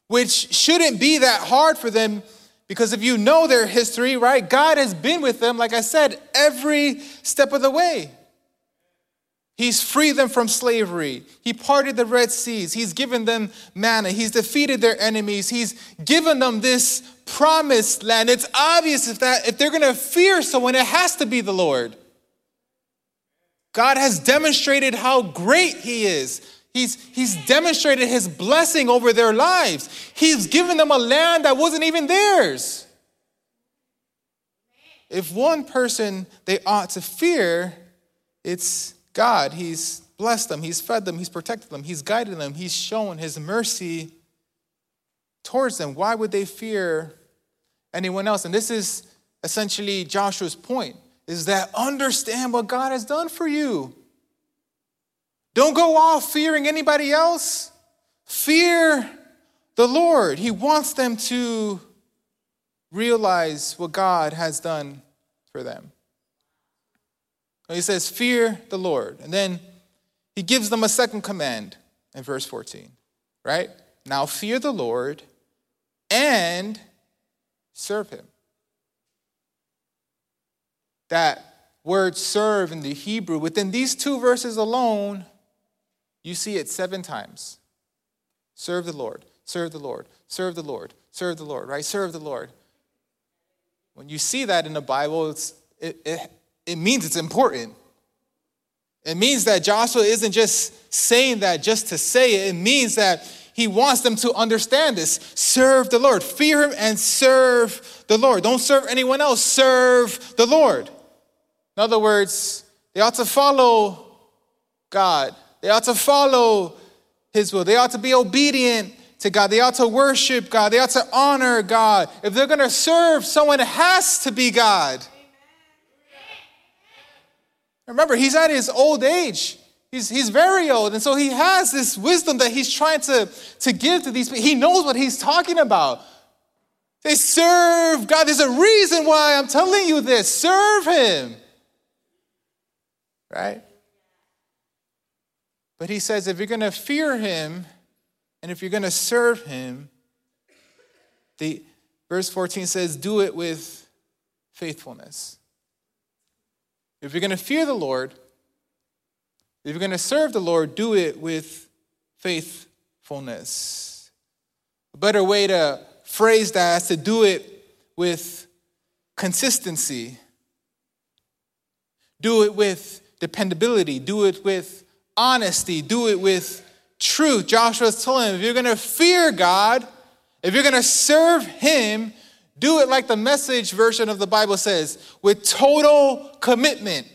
which 0.06 0.54
shouldn't 0.54 1.00
be 1.00 1.18
that 1.18 1.40
hard 1.40 1.78
for 1.78 1.90
them 1.90 2.22
because 2.68 2.92
if 2.92 3.02
you 3.02 3.16
know 3.16 3.46
their 3.46 3.66
history, 3.66 4.16
right, 4.16 4.48
God 4.48 4.78
has 4.78 4.92
been 4.92 5.20
with 5.20 5.40
them, 5.40 5.56
like 5.56 5.72
I 5.72 5.80
said, 5.80 6.20
every 6.34 7.00
step 7.22 7.52
of 7.52 7.62
the 7.62 7.70
way. 7.70 8.10
He's 9.56 9.82
freed 9.82 10.12
them 10.12 10.28
from 10.28 10.48
slavery. 10.48 11.22
He 11.40 11.54
parted 11.54 11.96
the 11.96 12.04
Red 12.04 12.30
Seas. 12.30 12.74
He's 12.74 12.92
given 12.92 13.24
them 13.24 13.50
manna. 13.74 14.10
He's 14.10 14.32
defeated 14.32 14.82
their 14.82 15.00
enemies. 15.00 15.48
He's 15.48 15.94
given 16.04 16.40
them 16.40 16.60
this 16.60 17.02
promised 17.24 18.02
land. 18.02 18.28
It's 18.28 18.48
obvious 18.52 19.08
if 19.08 19.20
that 19.20 19.48
if 19.48 19.56
they're 19.56 19.70
going 19.70 19.80
to 19.82 19.94
fear 19.94 20.42
someone, 20.42 20.74
it 20.74 20.84
has 20.84 21.16
to 21.16 21.26
be 21.26 21.40
the 21.40 21.54
Lord. 21.54 21.96
God 23.72 23.96
has 23.96 24.18
demonstrated 24.18 24.94
how 24.94 25.22
great 25.22 25.76
he 25.76 26.06
is. 26.06 26.40
He's, 26.76 27.02
he's 27.14 27.36
demonstrated 27.46 28.06
his 28.06 28.28
blessing 28.28 28.90
over 28.90 29.14
their 29.14 29.32
lives. 29.32 29.88
He's 30.14 30.46
given 30.46 30.76
them 30.76 30.90
a 30.90 30.98
land 30.98 31.46
that 31.46 31.56
wasn't 31.56 31.84
even 31.84 32.06
theirs. 32.06 32.86
If 35.08 35.32
one 35.32 35.64
person 35.64 36.26
they 36.44 36.58
ought 36.66 36.90
to 36.90 37.00
fear, 37.00 37.72
it's 38.44 38.92
God, 39.14 39.54
He's 39.54 40.00
blessed 40.18 40.50
them, 40.50 40.60
He's 40.60 40.82
fed 40.82 41.06
them, 41.06 41.16
He's 41.16 41.30
protected 41.30 41.70
them, 41.70 41.82
He's 41.82 42.02
guided 42.02 42.36
them, 42.36 42.52
He's 42.52 42.74
shown 42.76 43.16
His 43.16 43.40
mercy 43.40 44.10
towards 45.44 45.78
them. 45.78 45.94
Why 45.94 46.14
would 46.14 46.30
they 46.30 46.44
fear 46.44 47.14
anyone 47.94 48.28
else? 48.28 48.44
And 48.44 48.52
this 48.52 48.70
is 48.70 49.04
essentially 49.42 50.04
Joshua's 50.04 50.54
point 50.54 50.96
is 51.26 51.46
that 51.46 51.70
understand 51.74 52.52
what 52.52 52.66
God 52.66 52.92
has 52.92 53.06
done 53.06 53.30
for 53.30 53.48
you. 53.48 53.94
Don't 55.56 55.72
go 55.72 55.96
off 55.96 56.34
fearing 56.34 56.68
anybody 56.68 57.12
else. 57.12 57.72
Fear 58.26 59.10
the 59.74 59.88
Lord. 59.88 60.38
He 60.38 60.50
wants 60.50 60.92
them 60.92 61.16
to 61.16 61.80
realize 62.92 63.74
what 63.78 63.90
God 63.90 64.34
has 64.34 64.60
done 64.60 65.00
for 65.50 65.62
them. 65.62 65.92
He 67.70 67.80
says, 67.80 68.10
Fear 68.10 68.60
the 68.68 68.76
Lord. 68.76 69.18
And 69.20 69.32
then 69.32 69.58
he 70.34 70.42
gives 70.42 70.68
them 70.68 70.84
a 70.84 70.90
second 70.90 71.22
command 71.22 71.78
in 72.14 72.22
verse 72.22 72.44
14, 72.44 72.92
right? 73.42 73.70
Now 74.04 74.26
fear 74.26 74.58
the 74.58 74.74
Lord 74.74 75.22
and 76.10 76.78
serve 77.72 78.10
him. 78.10 78.26
That 81.08 81.70
word 81.82 82.14
serve 82.14 82.72
in 82.72 82.82
the 82.82 82.92
Hebrew, 82.92 83.38
within 83.38 83.70
these 83.70 83.94
two 83.94 84.20
verses 84.20 84.58
alone, 84.58 85.24
you 86.26 86.34
see 86.34 86.56
it 86.56 86.68
seven 86.68 87.02
times. 87.02 87.58
Serve 88.54 88.86
the 88.86 88.96
Lord, 88.96 89.24
serve 89.44 89.72
the 89.72 89.78
Lord, 89.78 90.06
serve 90.28 90.54
the 90.54 90.62
Lord, 90.62 90.94
serve 91.10 91.36
the 91.36 91.44
Lord, 91.44 91.68
right? 91.68 91.84
Serve 91.84 92.12
the 92.12 92.18
Lord. 92.18 92.50
When 93.94 94.08
you 94.08 94.18
see 94.18 94.44
that 94.44 94.66
in 94.66 94.72
the 94.72 94.80
Bible, 94.80 95.30
it's, 95.30 95.54
it, 95.78 95.98
it 96.04 96.30
it 96.66 96.76
means 96.76 97.06
it's 97.06 97.16
important. 97.16 97.74
It 99.04 99.16
means 99.16 99.44
that 99.44 99.60
Joshua 99.60 100.02
isn't 100.02 100.32
just 100.32 100.92
saying 100.92 101.38
that 101.40 101.62
just 101.62 101.88
to 101.88 101.98
say 101.98 102.34
it, 102.34 102.54
it 102.54 102.58
means 102.58 102.96
that 102.96 103.24
he 103.54 103.68
wants 103.68 104.00
them 104.02 104.16
to 104.16 104.34
understand 104.34 104.96
this. 104.96 105.20
Serve 105.36 105.88
the 105.88 106.00
Lord. 106.00 106.22
Fear 106.22 106.64
him 106.64 106.74
and 106.76 106.98
serve 106.98 108.04
the 108.08 108.18
Lord. 108.18 108.42
Don't 108.42 108.58
serve 108.58 108.86
anyone 108.90 109.20
else, 109.20 109.40
serve 109.40 110.34
the 110.36 110.44
Lord. 110.44 110.88
In 111.76 111.82
other 111.82 111.98
words, 111.98 112.64
they 112.92 113.00
ought 113.00 113.14
to 113.14 113.24
follow 113.24 114.18
God, 114.90 115.34
they 115.66 115.72
ought 115.72 115.82
to 115.82 115.96
follow 115.96 116.74
his 117.32 117.52
will, 117.52 117.64
they 117.64 117.74
ought 117.74 117.90
to 117.90 117.98
be 117.98 118.14
obedient 118.14 118.94
to 119.18 119.30
God. 119.30 119.48
They 119.48 119.58
ought 119.58 119.74
to 119.74 119.88
worship 119.88 120.48
God. 120.48 120.72
They 120.72 120.78
ought 120.78 120.90
to 120.90 121.04
honor 121.12 121.60
God. 121.62 122.08
If 122.22 122.34
they're 122.34 122.46
going 122.46 122.60
to 122.60 122.70
serve 122.70 123.24
someone, 123.24 123.58
has 123.58 124.20
to 124.20 124.30
be 124.30 124.52
God. 124.52 125.04
Remember, 127.88 128.14
he's 128.14 128.36
at 128.36 128.50
his 128.50 128.68
old 128.68 129.02
age. 129.02 129.58
He's, 129.90 130.08
he's 130.08 130.28
very 130.28 130.70
old. 130.70 130.92
And 130.92 131.02
so 131.02 131.16
he 131.16 131.30
has 131.30 131.72
this 131.72 131.98
wisdom 131.98 132.38
that 132.38 132.52
he's 132.52 132.72
trying 132.72 133.00
to, 133.00 133.28
to 133.58 133.72
give 133.72 134.04
to 134.04 134.12
these 134.12 134.28
people. 134.28 134.44
He 134.44 134.54
knows 134.54 134.84
what 134.84 134.94
he's 134.94 135.18
talking 135.18 135.58
about. 135.58 136.00
They 137.02 137.16
serve 137.16 138.06
God. 138.06 138.28
There's 138.28 138.38
a 138.38 138.50
reason 138.50 139.04
why 139.04 139.34
I'm 139.36 139.48
telling 139.48 139.88
you 139.88 140.00
this. 140.00 140.32
Serve 140.32 140.86
him. 140.86 141.34
Right? 143.34 143.62
But 145.78 145.90
he 145.90 145.98
says 145.98 146.26
if 146.26 146.38
you're 146.38 146.46
going 146.46 146.60
to 146.60 146.70
fear 146.70 147.18
him 147.18 147.66
and 148.42 148.50
if 148.50 148.62
you're 148.62 148.70
going 148.70 148.82
to 148.82 148.90
serve 148.90 149.42
him, 149.42 149.90
the 151.38 151.62
verse 152.08 152.30
14 152.30 152.66
says, 152.66 152.96
do 152.96 153.20
it 153.20 153.34
with 153.34 153.86
faithfulness. 154.52 155.38
If 157.02 157.12
you're 157.12 157.20
going 157.20 157.30
to 157.30 157.36
fear 157.36 157.66
the 157.66 157.74
Lord, 157.74 158.14
if 159.64 159.72
you're 159.72 159.80
going 159.80 159.90
to 159.90 159.98
serve 159.98 160.32
the 160.32 160.40
Lord, 160.40 160.74
do 160.74 160.94
it 160.94 161.20
with 161.20 161.68
faithfulness. 162.16 164.10
A 164.94 164.96
better 164.96 165.22
way 165.22 165.46
to 165.46 165.80
phrase 166.04 166.52
that 166.52 166.82
is 166.82 166.88
to 166.88 166.96
do 166.96 167.24
it 167.24 167.64
with 167.96 168.46
consistency. 169.16 170.18
Do 172.20 172.44
it 172.44 172.54
with 172.54 173.02
dependability. 173.20 173.98
Do 173.98 174.24
it 174.24 174.42
with 174.42 174.84
honesty. 175.16 175.82
Do 175.82 176.08
it 176.08 176.20
with 176.20 176.62
truth. 176.98 177.46
Joshua 177.46 177.88
is 177.88 178.04
telling 178.04 178.30
him 178.30 178.36
if 178.36 178.42
you're 178.42 178.54
going 178.54 178.64
to 178.66 178.76
fear 178.76 179.32
God, 179.32 179.86
if 180.42 180.54
you're 180.54 180.62
going 180.62 180.74
to 180.74 180.82
serve 180.82 181.44
Him, 181.44 182.12
do 182.58 182.80
it 182.80 182.88
like 182.88 183.06
the 183.06 183.16
message 183.16 183.72
version 183.72 184.08
of 184.08 184.18
the 184.18 184.26
Bible 184.26 184.56
says, 184.56 185.14
with 185.22 185.42
total 185.42 186.30
commitment. 186.40 187.06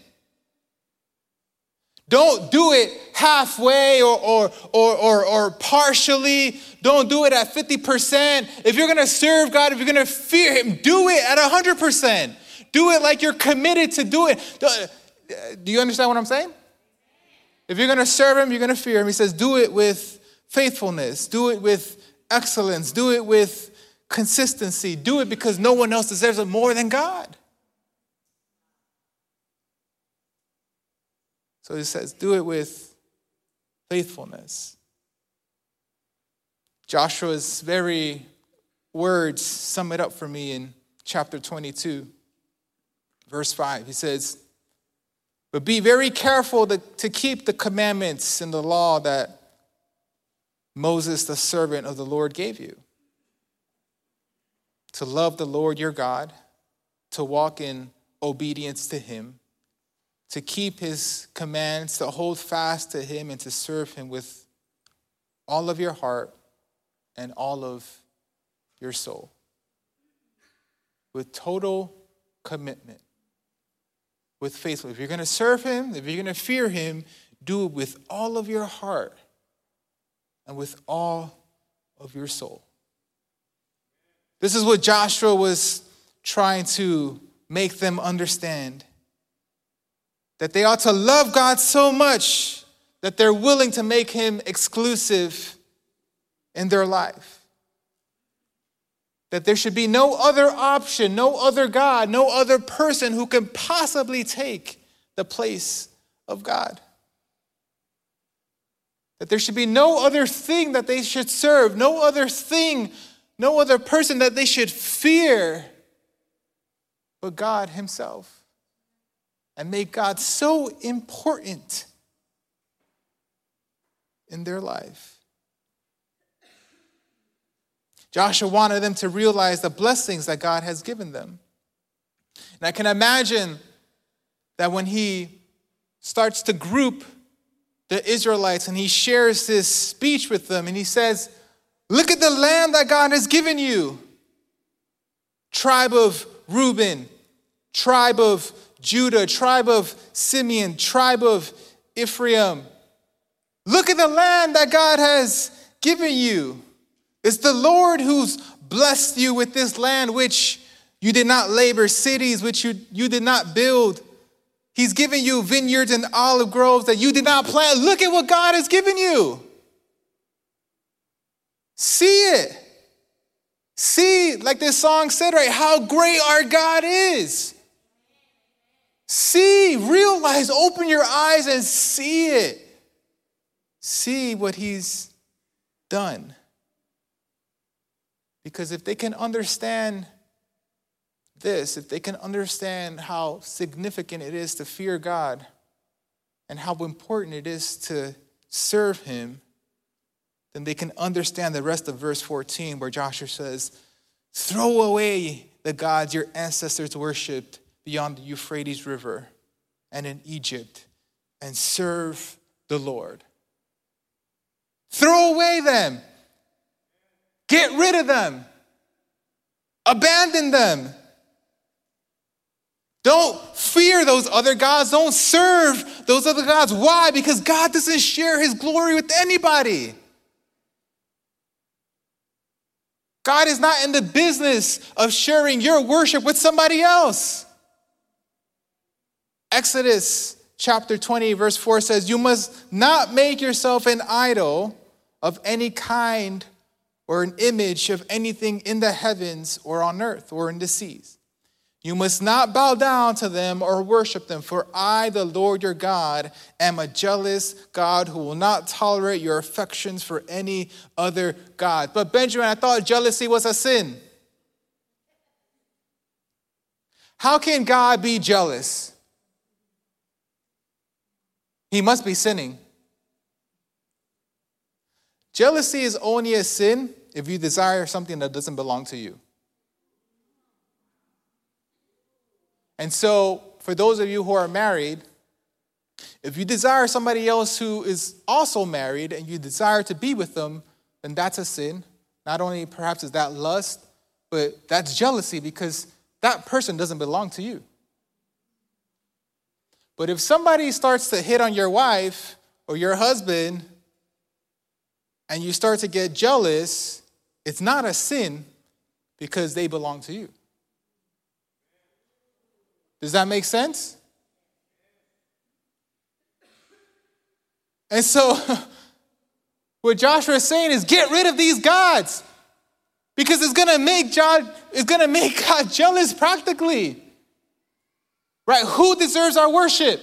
Don't 2.10 2.52
do 2.52 2.74
it 2.74 2.92
halfway 3.14 4.02
or, 4.02 4.20
or, 4.20 4.52
or, 4.74 4.96
or, 4.98 5.26
or 5.26 5.52
partially. 5.52 6.60
Don't 6.82 7.10
do 7.10 7.24
it 7.24 7.32
at 7.32 7.54
50%. 7.54 8.66
If 8.66 8.76
you're 8.76 8.90
gonna 8.90 9.08
serve 9.08 9.54
God, 9.54 9.72
if 9.72 9.78
you're 9.78 9.88
gonna 9.88 10.06
fear 10.06 10.54
Him, 10.54 10.76
do 10.76 11.08
it 11.08 11.24
at 11.24 11.38
100%. 11.38 12.36
Do 12.74 12.92
it 12.92 13.02
like 13.02 13.22
you're 13.22 13.34
committed 13.34 13.94
to 13.94 14.04
do 14.04 14.28
it. 14.28 14.62
Uh, 14.62 14.88
do 15.64 15.72
you 15.72 15.80
understand 15.80 16.10
what 16.10 16.18
I'm 16.18 16.26
saying? 16.26 16.52
If 17.72 17.80
you're 17.80 17.88
gonna 17.88 18.06
serve 18.06 18.38
Him, 18.38 18.52
you're 18.52 18.60
gonna 18.60 18.76
fear 18.76 19.00
Him. 19.00 19.08
He 19.08 19.14
says, 19.14 19.34
do 19.34 19.58
it 19.58 19.72
with 19.72 20.20
faithfulness, 20.50 21.28
do 21.28 21.50
it 21.50 21.62
with 21.62 21.98
excellence, 22.30 22.92
do 22.92 23.12
it 23.12 23.26
with 23.26 23.72
consistency. 24.12 24.96
Do 24.96 25.22
it 25.22 25.30
because 25.30 25.58
no 25.58 25.74
one 25.74 25.92
else 25.92 26.10
deserves 26.10 26.38
it 26.38 26.46
more 26.46 26.74
than 26.74 26.90
God. 26.90 27.38
So 31.64 31.76
he 31.76 31.84
says, 31.84 32.14
do 32.14 32.36
it 32.36 32.46
with 32.46 32.94
faithfulness. 33.90 34.76
Joshua's 36.88 37.62
very 37.62 38.26
words 38.92 39.42
sum 39.42 39.94
it 39.94 40.02
up 40.02 40.12
for 40.12 40.28
me 40.28 40.52
in 40.52 40.74
chapter 41.06 41.40
22, 41.40 42.06
verse 43.30 43.54
5. 43.54 43.88
He 43.88 43.94
says, 43.94 44.38
But 45.52 45.66
be 45.66 45.82
very 45.82 46.10
careful 46.10 46.66
to, 46.68 47.10
keep 47.10 47.46
the 47.46 47.54
commandments 47.54 48.40
and 48.40 48.54
the 48.54 48.64
law 48.64 49.00
that 49.02 49.42
Moses, 50.76 51.26
the 51.26 51.36
servant 51.36 51.86
of 51.86 51.98
the 51.98 52.06
Lord, 52.06 52.34
gave 52.34 52.60
you 52.60 52.78
to 54.94 55.06
love 55.06 55.38
the 55.38 55.46
Lord 55.46 55.78
your 55.80 55.92
God, 55.92 56.32
to 57.12 57.24
walk 57.24 57.60
in 57.60 57.92
obedience 58.24 58.88
to 58.88 59.00
him, 59.00 59.40
to 60.30 60.40
keep 60.40 60.80
his 60.80 61.28
commands, 61.34 61.98
to 61.98 62.08
hold 62.08 62.40
fast 62.40 62.92
to 62.92 63.02
him, 63.02 63.30
and 63.30 63.40
to 63.42 63.52
serve 63.52 63.94
him 63.94 64.08
with 64.08 64.46
all 65.48 65.70
of 65.70 65.80
your 65.80 65.94
heart 65.94 66.34
and 67.18 67.34
all 67.34 67.66
of 67.66 68.02
your 68.80 68.94
soul. 68.94 69.34
With 71.14 71.34
total 71.34 71.94
commitment, 72.44 73.02
with 74.42 74.56
faithfulness. 74.56 74.96
If 74.96 75.00
you're 75.00 75.08
going 75.08 75.20
to 75.20 75.26
serve 75.26 75.64
him, 75.64 75.96
if 75.96 76.06
you're 76.06 76.22
going 76.22 76.34
to 76.34 76.40
fear 76.40 76.68
him, 76.68 77.06
do 77.44 77.66
it 77.66 77.72
with 77.72 77.98
all 78.10 78.38
of 78.38 78.50
your 78.50 78.66
heart 78.66 79.18
and 80.46 80.58
with 80.58 80.82
all 80.88 81.38
of 81.98 82.14
your 82.14 82.28
soul. 82.28 82.66
This 84.42 84.56
is 84.56 84.66
what 84.66 84.82
Joshua 84.82 85.34
was 85.34 85.84
trying 86.24 86.66
to 86.66 87.22
make 87.48 87.78
them 87.78 88.00
understand 88.00 88.84
that 90.40 90.54
they 90.54 90.64
ought 90.64 90.80
to 90.80 90.92
love 90.92 91.34
God 91.34 91.60
so 91.60 91.92
much 91.92 92.66
that 93.02 93.18
they're 93.18 93.34
willing 93.34 93.70
to 93.72 93.84
make 93.84 94.10
him 94.10 94.42
exclusive 94.48 95.56
in 96.56 96.70
their 96.70 96.86
life. 96.86 97.41
That 99.32 99.46
there 99.46 99.56
should 99.56 99.76
be 99.76 99.88
no 99.88 100.16
other 100.16 100.48
option, 100.48 101.16
no 101.16 101.40
other 101.40 101.68
God, 101.68 102.10
no 102.10 102.30
other 102.30 102.60
person 102.60 103.14
who 103.14 103.26
can 103.26 103.48
possibly 103.48 104.24
take 104.24 104.82
the 105.16 105.26
place 105.26 105.90
of 106.28 106.44
God. 106.44 106.80
That 109.20 109.30
there 109.30 109.40
should 109.40 109.56
be 109.56 109.66
no 109.66 110.06
other 110.06 110.28
thing 110.28 110.74
that 110.74 110.88
they 110.88 111.02
should 111.02 111.30
serve, 111.30 111.78
no 111.78 112.02
other 112.02 112.28
thing, 112.28 112.92
no 113.38 113.60
other 113.60 113.80
person 113.80 114.20
that 114.20 114.36
they 114.36 114.46
should 114.46 114.70
fear 114.70 115.66
but 117.22 117.36
God 117.36 117.70
Himself 117.70 118.44
and 119.56 119.70
make 119.70 119.92
God 119.92 120.20
so 120.20 120.68
important 120.82 121.86
in 124.28 124.44
their 124.44 124.60
life. 124.60 125.21
Joshua 128.12 128.48
wanted 128.48 128.82
them 128.82 128.94
to 128.96 129.10
realize 129.10 129.62
the 129.62 129.70
blessings 129.70 130.26
that 130.26 130.40
God 130.40 130.64
has 130.64 130.82
given 130.82 131.12
them. 131.12 131.40
And 132.60 132.68
I 132.68 132.72
can 132.72 132.86
imagine 132.86 133.58
that 134.58 134.72
when 134.72 134.86
he 134.86 135.30
starts 136.02 136.44
to 136.44 136.54
group 136.54 137.06
the 137.88 138.06
Israelites 138.10 138.68
and 138.68 138.78
he 138.78 138.88
shares 138.88 139.48
this 139.48 139.68
speech 139.68 140.30
with 140.30 140.48
them 140.48 140.68
and 140.68 140.76
he 140.76 140.84
says, 140.84 141.30
Look 141.90 142.10
at 142.10 142.22
the 142.22 142.30
land 142.30 142.74
that 142.74 142.88
God 142.88 143.12
has 143.12 143.28
given 143.28 143.58
you. 143.58 144.00
Tribe 145.52 145.94
of 145.94 146.26
Reuben, 146.48 147.10
tribe 147.74 148.20
of 148.20 148.50
Judah, 148.80 149.26
tribe 149.26 149.68
of 149.68 149.94
Simeon, 150.14 150.78
tribe 150.78 151.22
of 151.22 151.52
Ephraim. 151.96 152.64
Look 153.66 153.90
at 153.90 153.98
the 153.98 154.08
land 154.08 154.56
that 154.56 154.72
God 154.72 155.00
has 155.00 155.52
given 155.82 156.14
you. 156.14 156.62
It's 157.24 157.38
the 157.38 157.54
Lord 157.54 158.02
who's 158.02 158.38
blessed 158.38 159.18
you 159.18 159.34
with 159.34 159.54
this 159.54 159.78
land 159.78 160.14
which 160.14 160.60
you 161.02 161.12
did 161.14 161.28
not 161.28 161.50
labor, 161.50 161.88
cities 161.88 162.42
which 162.42 162.64
you, 162.64 162.76
you 162.92 163.10
did 163.10 163.24
not 163.24 163.54
build. 163.54 164.02
He's 164.74 164.94
given 164.94 165.24
you 165.24 165.44
vineyards 165.44 165.92
and 165.92 166.06
olive 166.14 166.52
groves 166.52 166.86
that 166.86 166.98
you 166.98 167.12
did 167.12 167.26
not 167.26 167.46
plant. 167.46 167.80
Look 167.80 168.02
at 168.02 168.12
what 168.12 168.28
God 168.28 168.56
has 168.56 168.68
given 168.68 168.98
you. 168.98 169.40
See 171.76 172.06
it. 172.06 172.58
See, 173.76 174.36
like 174.38 174.60
this 174.60 174.78
song 174.78 175.10
said, 175.10 175.34
right, 175.34 175.50
how 175.50 175.80
great 175.86 176.20
our 176.22 176.44
God 176.44 176.84
is. 176.86 177.56
See, 179.08 179.76
realize, 179.76 180.50
open 180.50 180.88
your 180.88 181.04
eyes 181.04 181.48
and 181.48 181.64
see 181.64 182.28
it. 182.28 182.60
See 183.80 184.36
what 184.36 184.56
he's 184.56 185.12
done. 185.90 186.36
Because 188.44 188.72
if 188.72 188.84
they 188.84 188.96
can 188.96 189.14
understand 189.14 190.08
this, 191.40 191.78
if 191.78 191.90
they 191.90 192.00
can 192.00 192.16
understand 192.18 193.00
how 193.00 193.40
significant 193.42 194.24
it 194.24 194.34
is 194.34 194.56
to 194.56 194.66
fear 194.66 194.98
God 194.98 195.46
and 196.50 196.60
how 196.60 196.76
important 196.76 197.36
it 197.36 197.48
is 197.48 197.78
to 197.78 198.16
serve 198.50 199.02
him, 199.02 199.42
then 200.54 200.64
they 200.64 200.74
can 200.74 200.92
understand 200.98 201.56
the 201.56 201.64
rest 201.64 201.88
of 201.88 201.98
verse 201.98 202.22
14 202.22 202.80
where 202.80 202.90
Joshua 202.90 203.28
says, 203.28 203.72
Throw 204.34 204.82
away 204.82 205.48
the 205.64 205.74
gods 205.74 206.14
your 206.14 206.26
ancestors 206.36 206.96
worshiped 206.96 207.60
beyond 207.86 208.18
the 208.18 208.22
Euphrates 208.22 208.86
River 208.86 209.28
and 209.92 210.06
in 210.06 210.22
Egypt 210.26 210.86
and 211.42 211.56
serve 211.56 212.38
the 212.68 212.78
Lord. 212.78 213.24
Throw 214.92 215.34
away 215.34 215.62
them. 215.64 216.02
Get 217.52 217.74
rid 217.74 217.96
of 217.96 218.08
them. 218.08 218.46
Abandon 219.86 220.52
them. 220.52 220.88
Don't 223.04 223.38
fear 223.54 224.06
those 224.06 224.30
other 224.30 224.56
gods. 224.56 224.92
Don't 224.92 225.14
serve 225.14 225.84
those 226.08 226.26
other 226.26 226.46
gods. 226.46 226.74
Why? 226.74 227.12
Because 227.12 227.42
God 227.42 227.74
doesn't 227.74 228.00
share 228.00 228.40
his 228.40 228.54
glory 228.54 228.96
with 228.96 229.12
anybody. 229.20 229.94
God 233.24 233.50
is 233.50 233.60
not 233.60 233.84
in 233.84 233.92
the 233.92 234.02
business 234.02 234.80
of 234.96 235.12
sharing 235.12 235.60
your 235.60 235.82
worship 235.82 236.24
with 236.24 236.38
somebody 236.38 236.82
else. 236.82 237.46
Exodus 239.52 240.38
chapter 240.58 240.98
20, 240.98 241.34
verse 241.34 241.58
4 241.58 241.82
says, 241.82 242.10
You 242.10 242.18
must 242.18 242.72
not 242.72 243.14
make 243.14 243.42
yourself 243.42 243.88
an 243.88 244.00
idol 244.08 244.78
of 245.22 245.38
any 245.44 245.70
kind 245.70 246.46
or 247.08 247.24
an 247.24 247.34
image 247.38 247.90
of 247.90 248.06
anything 248.10 248.60
in 248.62 248.80
the 248.80 248.92
heavens 248.92 249.60
or 249.64 249.84
on 249.84 250.02
earth 250.02 250.32
or 250.32 250.50
in 250.50 250.60
the 250.60 250.68
seas. 250.68 251.18
You 251.84 251.96
must 251.96 252.22
not 252.22 252.54
bow 252.54 252.76
down 252.76 253.16
to 253.16 253.30
them 253.30 253.64
or 253.64 253.82
worship 253.82 254.28
them, 254.28 254.42
for 254.44 254.68
I, 254.72 255.10
the 255.10 255.26
Lord 255.26 255.64
your 255.64 255.74
God, 255.74 256.32
am 256.60 256.78
a 256.78 256.88
jealous 256.88 257.54
God 257.74 258.08
who 258.08 258.20
will 258.20 258.36
not 258.36 258.68
tolerate 258.68 259.20
your 259.20 259.40
affections 259.40 260.04
for 260.04 260.24
any 260.30 260.70
other 260.96 261.36
God. 261.58 261.90
But 261.92 262.14
Benjamin, 262.14 262.48
I 262.48 262.54
thought 262.54 262.86
jealousy 262.86 263.28
was 263.28 263.46
a 263.46 263.54
sin. 263.54 263.98
How 267.18 267.40
can 267.40 267.64
God 267.64 268.02
be 268.02 268.20
jealous? 268.20 268.94
He 271.72 271.82
must 271.82 272.06
be 272.06 272.14
sinning. 272.14 272.60
Jealousy 275.34 275.82
is 275.82 275.96
only 275.98 276.34
a 276.34 276.44
sin 276.44 276.90
if 277.14 277.28
you 277.28 277.38
desire 277.38 277.86
something 277.86 278.20
that 278.20 278.32
doesn't 278.32 278.56
belong 278.56 278.86
to 278.86 278.98
you. 278.98 279.20
And 282.78 282.92
so, 282.92 283.44
for 283.60 283.76
those 283.76 284.00
of 284.00 284.10
you 284.10 284.24
who 284.24 284.34
are 284.34 284.48
married, 284.48 285.00
if 286.24 286.38
you 286.38 286.46
desire 286.46 286.88
somebody 286.88 287.28
else 287.28 287.58
who 287.58 287.84
is 287.84 288.16
also 288.28 288.66
married 288.66 289.14
and 289.14 289.28
you 289.28 289.38
desire 289.38 289.84
to 289.84 289.96
be 289.96 290.14
with 290.14 290.34
them, 290.34 290.64
then 291.02 291.14
that's 291.14 291.38
a 291.38 291.46
sin. 291.46 291.84
Not 292.26 292.42
only 292.42 292.66
perhaps 292.66 293.04
is 293.04 293.12
that 293.12 293.34
lust, 293.34 293.86
but 294.30 294.68
that's 294.68 294.96
jealousy 294.98 295.40
because 295.40 295.88
that 296.22 296.46
person 296.46 296.78
doesn't 296.78 296.98
belong 296.98 297.30
to 297.32 297.42
you. 297.42 297.64
But 299.98 300.10
if 300.10 300.20
somebody 300.20 300.72
starts 300.72 301.10
to 301.10 301.22
hit 301.22 301.42
on 301.42 301.54
your 301.54 301.70
wife 301.70 302.36
or 302.68 302.78
your 302.78 302.96
husband 302.96 303.64
and 305.32 305.42
you 305.42 305.54
start 305.54 305.80
to 305.80 305.88
get 305.88 306.12
jealous, 306.12 307.02
it's 307.46 307.62
not 307.62 307.86
a 307.86 307.94
sin 307.94 308.44
because 309.18 309.54
they 309.54 309.66
belong 309.66 310.02
to 310.02 310.12
you. 310.12 310.28
Does 313.02 313.14
that 313.14 313.30
make 313.30 313.46
sense? 313.46 313.96
And 317.90 318.04
so, 318.04 318.38
what 319.82 319.98
Joshua 319.98 320.36
is 320.36 320.44
saying 320.44 320.72
is 320.72 320.84
get 320.84 321.10
rid 321.10 321.26
of 321.26 321.38
these 321.38 321.60
gods 321.60 322.24
because 323.16 323.42
it's 323.42 323.54
gonna 323.54 323.80
make 323.80 324.14
God, 324.14 324.54
it's 324.74 324.84
gonna 324.84 325.08
make 325.08 325.40
God 325.48 325.72
jealous 325.72 326.14
practically. 326.14 327.02
Right? 328.46 328.66
Who 328.66 328.98
deserves 328.98 329.38
our 329.38 329.50
worship? 329.50 330.02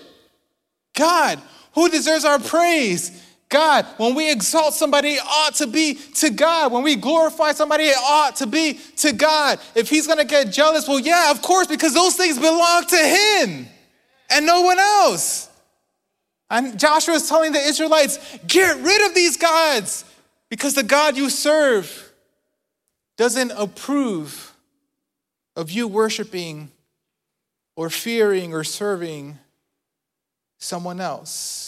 God. 0.97 1.39
Who 1.75 1.91
deserves 1.91 2.25
our 2.25 2.39
praise? 2.39 3.28
God. 3.49 3.87
When 3.97 4.15
we 4.15 4.31
exalt 4.31 4.75
somebody, 4.75 5.15
it 5.15 5.23
ought 5.25 5.55
to 5.57 5.67
be 5.67 5.95
to 5.95 6.31
God. 6.31 6.73
When 6.73 6.83
we 6.83 6.97
glorify 6.97 7.53
somebody, 7.53 7.85
it 7.85 7.97
ought 7.97 8.37
to 8.37 8.47
be 8.47 8.79
to 8.97 9.13
God. 9.13 9.59
If 9.75 9.89
he's 9.89 10.07
going 10.07 10.19
to 10.19 10.25
get 10.25 10.53
jealous, 10.53 10.87
well, 10.87 10.99
yeah, 10.99 11.31
of 11.31 11.41
course, 11.41 11.67
because 11.67 11.95
those 11.95 12.15
things 12.17 12.39
belong 12.39 12.85
to 12.87 12.97
him 12.97 13.67
and 14.31 14.47
no 14.47 14.63
one 14.63 14.79
else. 14.79 15.49
And 16.51 16.79
Joshua 16.79 17.15
is 17.15 17.29
telling 17.29 17.53
the 17.53 17.61
Israelites, 17.61 18.19
get 18.47 18.77
rid 18.77 19.07
of 19.07 19.15
these 19.15 19.37
gods 19.37 20.05
because 20.49 20.75
the 20.75 20.83
God 20.83 21.17
you 21.17 21.29
serve 21.31 22.13
doesn't 23.17 23.51
approve 23.53 24.55
of 25.57 25.71
you 25.71 25.89
worshiping 25.89 26.71
or 27.77 27.91
fearing 27.91 28.55
or 28.55 28.65
serving 28.65 29.39
someone 30.59 31.01
else. 31.01 31.68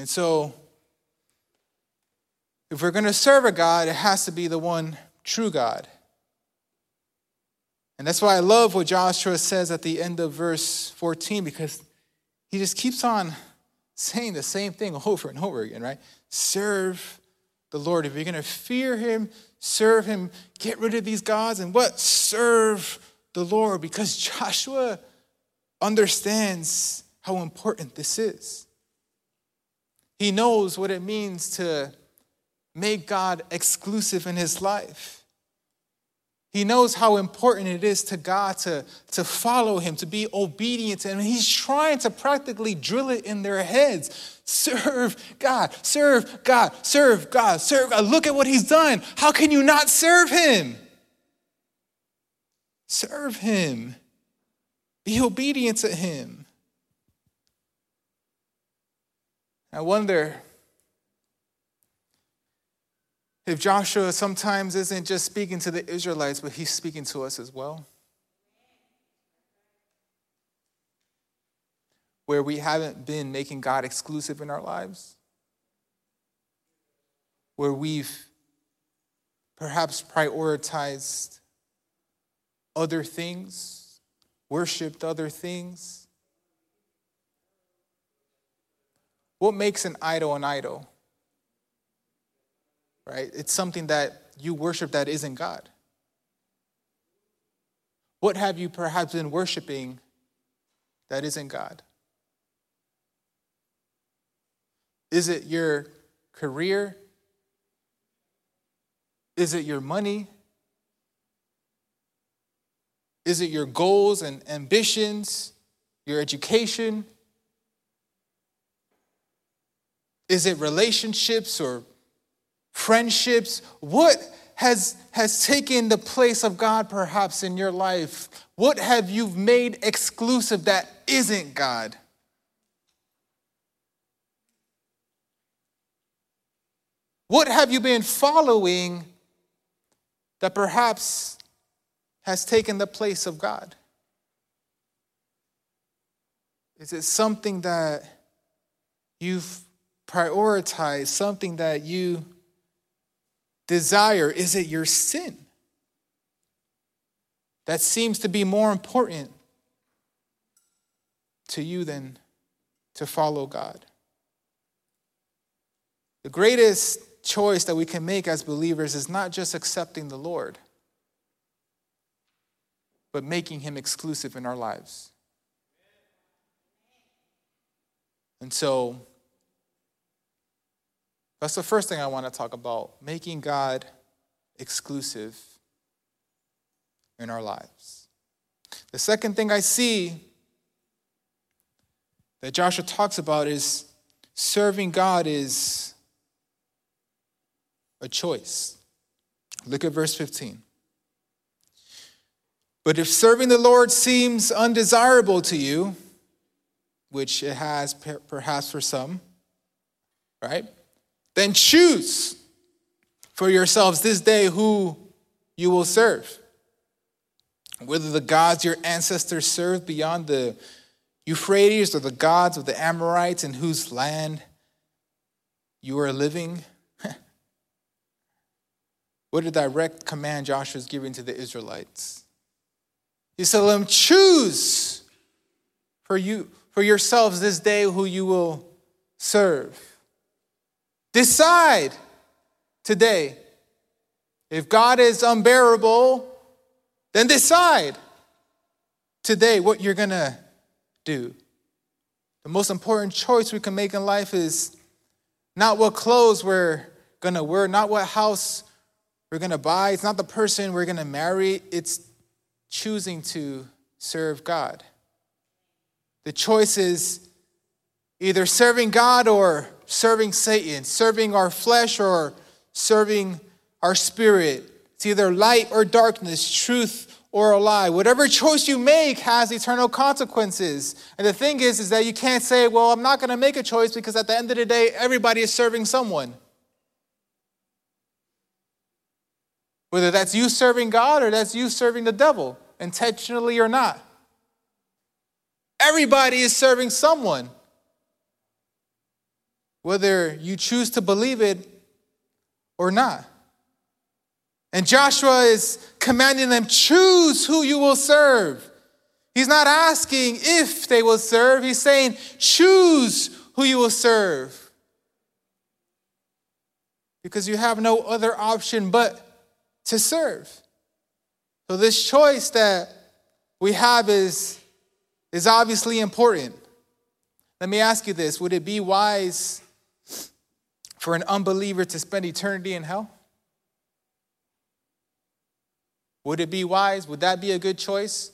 And 0.00 0.08
so, 0.08 0.54
if 2.70 2.80
we're 2.80 2.90
going 2.90 3.04
to 3.04 3.12
serve 3.12 3.44
a 3.44 3.52
God, 3.52 3.86
it 3.86 3.94
has 3.94 4.24
to 4.24 4.32
be 4.32 4.46
the 4.46 4.58
one 4.58 4.96
true 5.24 5.50
God. 5.50 5.86
And 7.98 8.08
that's 8.08 8.22
why 8.22 8.36
I 8.36 8.40
love 8.40 8.74
what 8.74 8.86
Joshua 8.86 9.36
says 9.36 9.70
at 9.70 9.82
the 9.82 10.00
end 10.00 10.18
of 10.18 10.32
verse 10.32 10.88
14, 10.92 11.44
because 11.44 11.82
he 12.50 12.56
just 12.56 12.78
keeps 12.78 13.04
on 13.04 13.34
saying 13.94 14.32
the 14.32 14.42
same 14.42 14.72
thing 14.72 14.98
over 15.04 15.28
and 15.28 15.38
over 15.38 15.60
again, 15.60 15.82
right? 15.82 15.98
Serve 16.30 17.20
the 17.70 17.78
Lord. 17.78 18.06
If 18.06 18.14
you're 18.14 18.24
going 18.24 18.32
to 18.36 18.42
fear 18.42 18.96
him, 18.96 19.28
serve 19.58 20.06
him, 20.06 20.30
get 20.58 20.78
rid 20.78 20.94
of 20.94 21.04
these 21.04 21.20
gods, 21.20 21.60
and 21.60 21.74
what? 21.74 22.00
Serve 22.00 22.98
the 23.34 23.44
Lord 23.44 23.82
because 23.82 24.16
Joshua 24.16 24.98
understands 25.82 27.04
how 27.20 27.42
important 27.42 27.94
this 27.94 28.18
is. 28.18 28.66
He 30.20 30.32
knows 30.32 30.78
what 30.78 30.90
it 30.90 31.00
means 31.00 31.48
to 31.52 31.94
make 32.74 33.06
God 33.06 33.42
exclusive 33.50 34.26
in 34.26 34.36
his 34.36 34.60
life. 34.60 35.24
He 36.52 36.62
knows 36.62 36.94
how 36.94 37.16
important 37.16 37.68
it 37.68 37.82
is 37.82 38.04
to 38.04 38.18
God 38.18 38.58
to, 38.58 38.84
to 39.12 39.24
follow 39.24 39.78
him, 39.78 39.96
to 39.96 40.04
be 40.04 40.26
obedient 40.34 41.00
to 41.02 41.08
him. 41.08 41.20
He's 41.20 41.48
trying 41.48 42.00
to 42.00 42.10
practically 42.10 42.74
drill 42.74 43.08
it 43.08 43.24
in 43.24 43.40
their 43.40 43.62
heads. 43.62 44.40
Serve 44.44 45.16
God, 45.38 45.74
serve 45.82 46.44
God, 46.44 46.72
serve 46.84 47.30
God, 47.30 47.62
serve 47.62 47.88
God. 47.88 48.04
Look 48.04 48.26
at 48.26 48.34
what 48.34 48.46
he's 48.46 48.68
done. 48.68 49.00
How 49.16 49.32
can 49.32 49.50
you 49.50 49.62
not 49.62 49.88
serve 49.88 50.28
him? 50.28 50.76
Serve 52.88 53.36
him. 53.36 53.94
Be 55.02 55.18
obedient 55.22 55.78
to 55.78 55.88
him. 55.88 56.39
I 59.72 59.80
wonder 59.80 60.34
if 63.46 63.60
Joshua 63.60 64.12
sometimes 64.12 64.74
isn't 64.74 65.06
just 65.06 65.24
speaking 65.24 65.60
to 65.60 65.70
the 65.70 65.88
Israelites, 65.88 66.40
but 66.40 66.52
he's 66.52 66.70
speaking 66.70 67.04
to 67.04 67.22
us 67.22 67.38
as 67.38 67.54
well. 67.54 67.86
Where 72.26 72.42
we 72.42 72.58
haven't 72.58 73.06
been 73.06 73.32
making 73.32 73.60
God 73.60 73.84
exclusive 73.84 74.40
in 74.40 74.50
our 74.50 74.62
lives, 74.62 75.16
where 77.56 77.72
we've 77.72 78.26
perhaps 79.56 80.02
prioritized 80.02 81.40
other 82.74 83.04
things, 83.04 84.00
worshiped 84.48 85.04
other 85.04 85.28
things. 85.28 86.08
What 89.40 89.54
makes 89.54 89.84
an 89.84 89.96
idol 90.00 90.36
an 90.36 90.44
idol? 90.44 90.90
right? 93.10 93.30
It's 93.34 93.52
something 93.52 93.88
that 93.88 94.22
you 94.38 94.54
worship 94.54 94.92
that 94.92 95.08
isn't 95.08 95.34
God. 95.34 95.68
What 98.20 98.36
have 98.36 98.58
you 98.58 98.68
perhaps 98.68 99.12
been 99.12 99.30
worshiping 99.30 99.98
that 101.08 101.24
isn't 101.24 101.48
God? 101.48 101.82
Is 105.10 105.28
it 105.28 105.46
your 105.46 105.86
career? 106.32 106.96
Is 109.36 109.54
it 109.54 109.64
your 109.64 109.80
money? 109.80 110.28
Is 113.24 113.40
it 113.40 113.50
your 113.50 113.66
goals 113.66 114.22
and 114.22 114.48
ambitions, 114.48 115.52
your 116.06 116.20
education? 116.20 117.04
Is 120.30 120.46
it 120.46 120.58
relationships 120.58 121.60
or 121.60 121.82
friendships, 122.70 123.62
what 123.80 124.16
has, 124.54 124.94
has 125.10 125.44
taken 125.44 125.88
the 125.88 125.98
place 125.98 126.44
of 126.44 126.56
God 126.56 126.88
perhaps 126.88 127.42
in 127.42 127.56
your 127.56 127.72
life? 127.72 128.28
What 128.54 128.78
have 128.78 129.10
you 129.10 129.26
made 129.26 129.80
exclusive 129.82 130.66
that 130.66 130.88
isn't 131.08 131.56
God? 131.56 131.96
What 137.26 137.48
have 137.48 137.72
you 137.72 137.80
been 137.80 138.02
following 138.02 139.06
that 140.38 140.54
perhaps 140.54 141.38
has 142.22 142.44
taken 142.44 142.78
the 142.78 142.86
place 142.86 143.26
of 143.26 143.36
God? 143.36 143.74
Is 146.78 146.92
it 146.92 147.02
something 147.02 147.62
that 147.62 148.04
you've 149.18 149.60
prioritized, 150.10 151.08
something 151.08 151.56
that 151.56 151.82
you 151.82 152.24
desire? 153.66 154.30
Is 154.30 154.54
it 154.56 154.66
your 154.66 154.84
sin? 154.84 155.38
That 157.66 157.80
seems 157.80 158.18
to 158.20 158.28
be 158.28 158.42
more 158.42 158.72
important 158.72 159.30
to 161.48 161.62
you 161.62 161.84
than 161.84 162.18
to 162.94 163.06
follow 163.06 163.46
God. 163.46 163.86
The 166.24 166.30
greatest 166.30 167.00
choice 167.22 167.64
that 167.64 167.76
we 167.76 167.86
can 167.86 168.04
make 168.04 168.26
as 168.26 168.42
believers 168.42 168.94
is 168.94 169.08
not 169.08 169.30
just 169.30 169.54
accepting 169.54 170.08
the 170.08 170.18
Lord, 170.18 170.58
but 173.12 173.22
making 173.22 173.60
him 173.60 173.76
exclusive 173.76 174.36
in 174.36 174.46
our 174.46 174.56
lives. 174.56 175.12
And 178.40 178.52
so, 178.52 179.06
that's 181.40 181.54
the 181.54 181.62
first 181.62 181.88
thing 181.88 182.00
I 182.00 182.06
want 182.06 182.26
to 182.26 182.32
talk 182.36 182.52
about 182.52 183.02
making 183.02 183.40
God 183.40 183.86
exclusive 184.58 185.38
in 187.18 187.30
our 187.30 187.42
lives. 187.42 188.08
The 188.92 188.98
second 188.98 189.36
thing 189.36 189.50
I 189.50 189.60
see 189.60 190.20
that 192.42 192.52
Joshua 192.52 192.84
talks 192.84 193.18
about 193.18 193.46
is 193.46 193.86
serving 194.34 194.90
God 194.90 195.26
is 195.26 195.94
a 198.00 198.08
choice. 198.08 198.78
Look 199.66 199.84
at 199.84 199.92
verse 199.92 200.14
15. 200.14 200.62
But 202.84 202.98
if 202.98 203.08
serving 203.08 203.48
the 203.48 203.58
Lord 203.58 203.92
seems 203.92 204.50
undesirable 204.50 205.42
to 205.42 205.56
you, 205.56 205.94
which 207.10 207.42
it 207.42 207.54
has 207.54 207.94
perhaps 208.28 208.70
for 208.70 208.80
some, 208.80 209.20
right? 210.42 210.64
Then 211.34 211.52
choose 211.52 212.36
for 213.34 213.48
yourselves 213.48 214.02
this 214.02 214.20
day 214.20 214.46
who 214.46 214.96
you 215.56 215.70
will 215.70 215.84
serve. 215.84 216.38
Whether 217.84 218.10
the 218.10 218.20
gods 218.20 218.64
your 218.64 218.76
ancestors 218.84 219.46
served 219.46 219.86
beyond 219.86 220.26
the 220.26 220.56
Euphrates 221.26 221.94
or 221.94 222.00
the 222.00 222.10
gods 222.10 222.56
of 222.56 222.66
the 222.66 222.78
Amorites 222.80 223.44
in 223.44 223.54
whose 223.54 223.92
land 223.92 224.42
you 225.82 225.98
are 225.98 226.12
living. 226.12 226.64
what 229.30 229.44
a 229.44 229.50
direct 229.50 230.04
command 230.04 230.46
Joshua 230.46 230.78
is 230.78 230.86
giving 230.86 231.12
to 231.12 231.22
the 231.22 231.34
Israelites. 231.34 232.24
He 233.36 233.44
said, 233.44 233.60
Let 233.60 233.78
them 233.78 233.86
choose 233.86 235.02
for 236.04 236.16
you 236.16 236.50
for 236.72 236.82
yourselves 236.82 237.40
this 237.40 237.58
day 237.58 237.84
who 237.84 238.04
you 238.04 238.26
will 238.26 238.66
serve. 239.16 239.78
Decide 241.12 241.92
today. 242.84 243.36
If 244.50 244.68
God 244.68 245.00
is 245.00 245.22
unbearable, 245.22 246.26
then 247.12 247.26
decide 247.26 247.96
today 249.22 249.60
what 249.60 249.80
you're 249.80 249.94
going 249.94 250.10
to 250.10 250.36
do. 251.04 251.34
The 252.44 252.50
most 252.50 252.70
important 252.70 253.12
choice 253.12 253.52
we 253.52 253.60
can 253.60 253.74
make 253.74 253.94
in 253.94 254.04
life 254.04 254.34
is 254.34 254.76
not 255.56 255.78
what 255.78 255.94
clothes 255.94 256.42
we're 256.42 256.86
going 257.20 257.34
to 257.34 257.44
wear, 257.44 257.68
not 257.68 257.90
what 257.90 258.06
house 258.06 258.64
we're 259.30 259.38
going 259.38 259.50
to 259.50 259.58
buy. 259.58 259.90
It's 259.90 260.02
not 260.02 260.16
the 260.16 260.24
person 260.24 260.72
we're 260.72 260.86
going 260.86 260.96
to 260.96 261.04
marry. 261.04 261.62
It's 261.70 262.00
choosing 262.70 263.22
to 263.22 263.66
serve 263.98 264.42
God. 264.42 264.82
The 266.24 266.32
choice 266.32 266.78
is 266.78 267.28
either 268.20 268.46
serving 268.46 268.90
God 268.90 269.28
or 269.28 269.68
serving 269.90 270.32
Satan, 270.32 270.84
serving 270.84 271.34
our 271.34 271.50
flesh 271.50 271.98
or 271.98 272.32
serving 272.72 273.40
our 273.82 273.96
spirit. 273.96 274.70
It's 274.94 275.04
either 275.04 275.32
light 275.32 275.68
or 275.72 275.84
darkness, 275.84 276.48
truth 276.64 277.20
or 277.32 277.52
a 277.52 277.58
lie. 277.58 277.90
Whatever 277.90 278.28
choice 278.28 278.68
you 278.68 278.78
make 278.78 279.18
has 279.20 279.50
eternal 279.50 279.88
consequences. 279.88 280.94
And 281.18 281.26
the 281.26 281.32
thing 281.32 281.60
is, 281.60 281.80
is 281.80 281.90
that 281.90 282.06
you 282.06 282.12
can't 282.12 282.42
say, 282.42 282.68
well, 282.68 282.92
I'm 282.92 283.02
not 283.02 283.18
going 283.18 283.30
to 283.30 283.36
make 283.36 283.56
a 283.56 283.62
choice 283.62 283.92
because 283.92 284.14
at 284.14 284.28
the 284.28 284.36
end 284.36 284.50
of 284.52 284.56
the 284.56 284.66
day, 284.66 284.90
everybody 284.94 285.40
is 285.40 285.52
serving 285.52 285.84
someone. 285.86 286.34
Whether 289.90 290.12
that's 290.12 290.36
you 290.36 290.48
serving 290.48 290.90
God 290.90 291.24
or 291.24 291.32
that's 291.32 291.52
you 291.52 291.68
serving 291.68 292.04
the 292.04 292.12
devil, 292.12 292.56
intentionally 292.78 293.58
or 293.58 293.68
not. 293.68 294.00
Everybody 295.80 296.40
is 296.40 296.56
serving 296.56 296.90
someone 296.90 297.50
whether 299.82 300.34
you 300.34 300.56
choose 300.56 300.90
to 300.90 301.00
believe 301.00 301.40
it 301.40 301.66
or 302.78 302.90
not. 302.90 303.24
And 304.72 304.86
Joshua 304.86 305.42
is 305.42 305.92
commanding 305.98 306.48
them 306.48 306.66
choose 306.66 307.46
who 307.46 307.62
you 307.62 307.78
will 307.78 307.96
serve. 307.96 308.68
He's 309.34 309.48
not 309.48 309.66
asking 309.66 310.38
if 310.40 310.86
they 310.88 311.02
will 311.02 311.18
serve, 311.18 311.62
he's 311.62 311.80
saying 311.80 312.16
choose 312.38 313.30
who 313.54 313.64
you 313.64 313.78
will 313.78 313.90
serve. 313.90 314.70
Because 317.22 317.48
you 317.48 317.56
have 317.56 317.80
no 317.80 317.98
other 317.98 318.38
option 318.38 318.90
but 318.90 319.20
to 319.86 319.98
serve. 319.98 320.48
So, 321.68 321.76
this 321.76 322.08
choice 322.08 322.50
that 322.50 322.88
we 323.60 323.72
have 323.74 324.08
is, 324.08 324.58
is 325.32 325.46
obviously 325.46 326.00
important. 326.00 326.56
Let 327.60 327.68
me 327.68 327.78
ask 327.80 328.06
you 328.06 328.14
this 328.14 328.40
Would 328.40 328.52
it 328.52 328.64
be 328.64 328.80
wise 328.80 329.62
for 331.00 331.14
an 331.14 331.22
unbeliever 331.26 331.82
to 331.82 331.98
spend 331.98 332.26
eternity 332.26 332.74
in 332.74 332.82
hell? 332.82 333.10
Would 336.24 336.40
it 336.40 336.50
be 336.50 336.62
wise? 336.62 337.08
Would 337.08 337.20
that 337.20 337.40
be 337.40 337.52
a 337.52 337.58
good 337.58 337.78
choice 337.78 338.32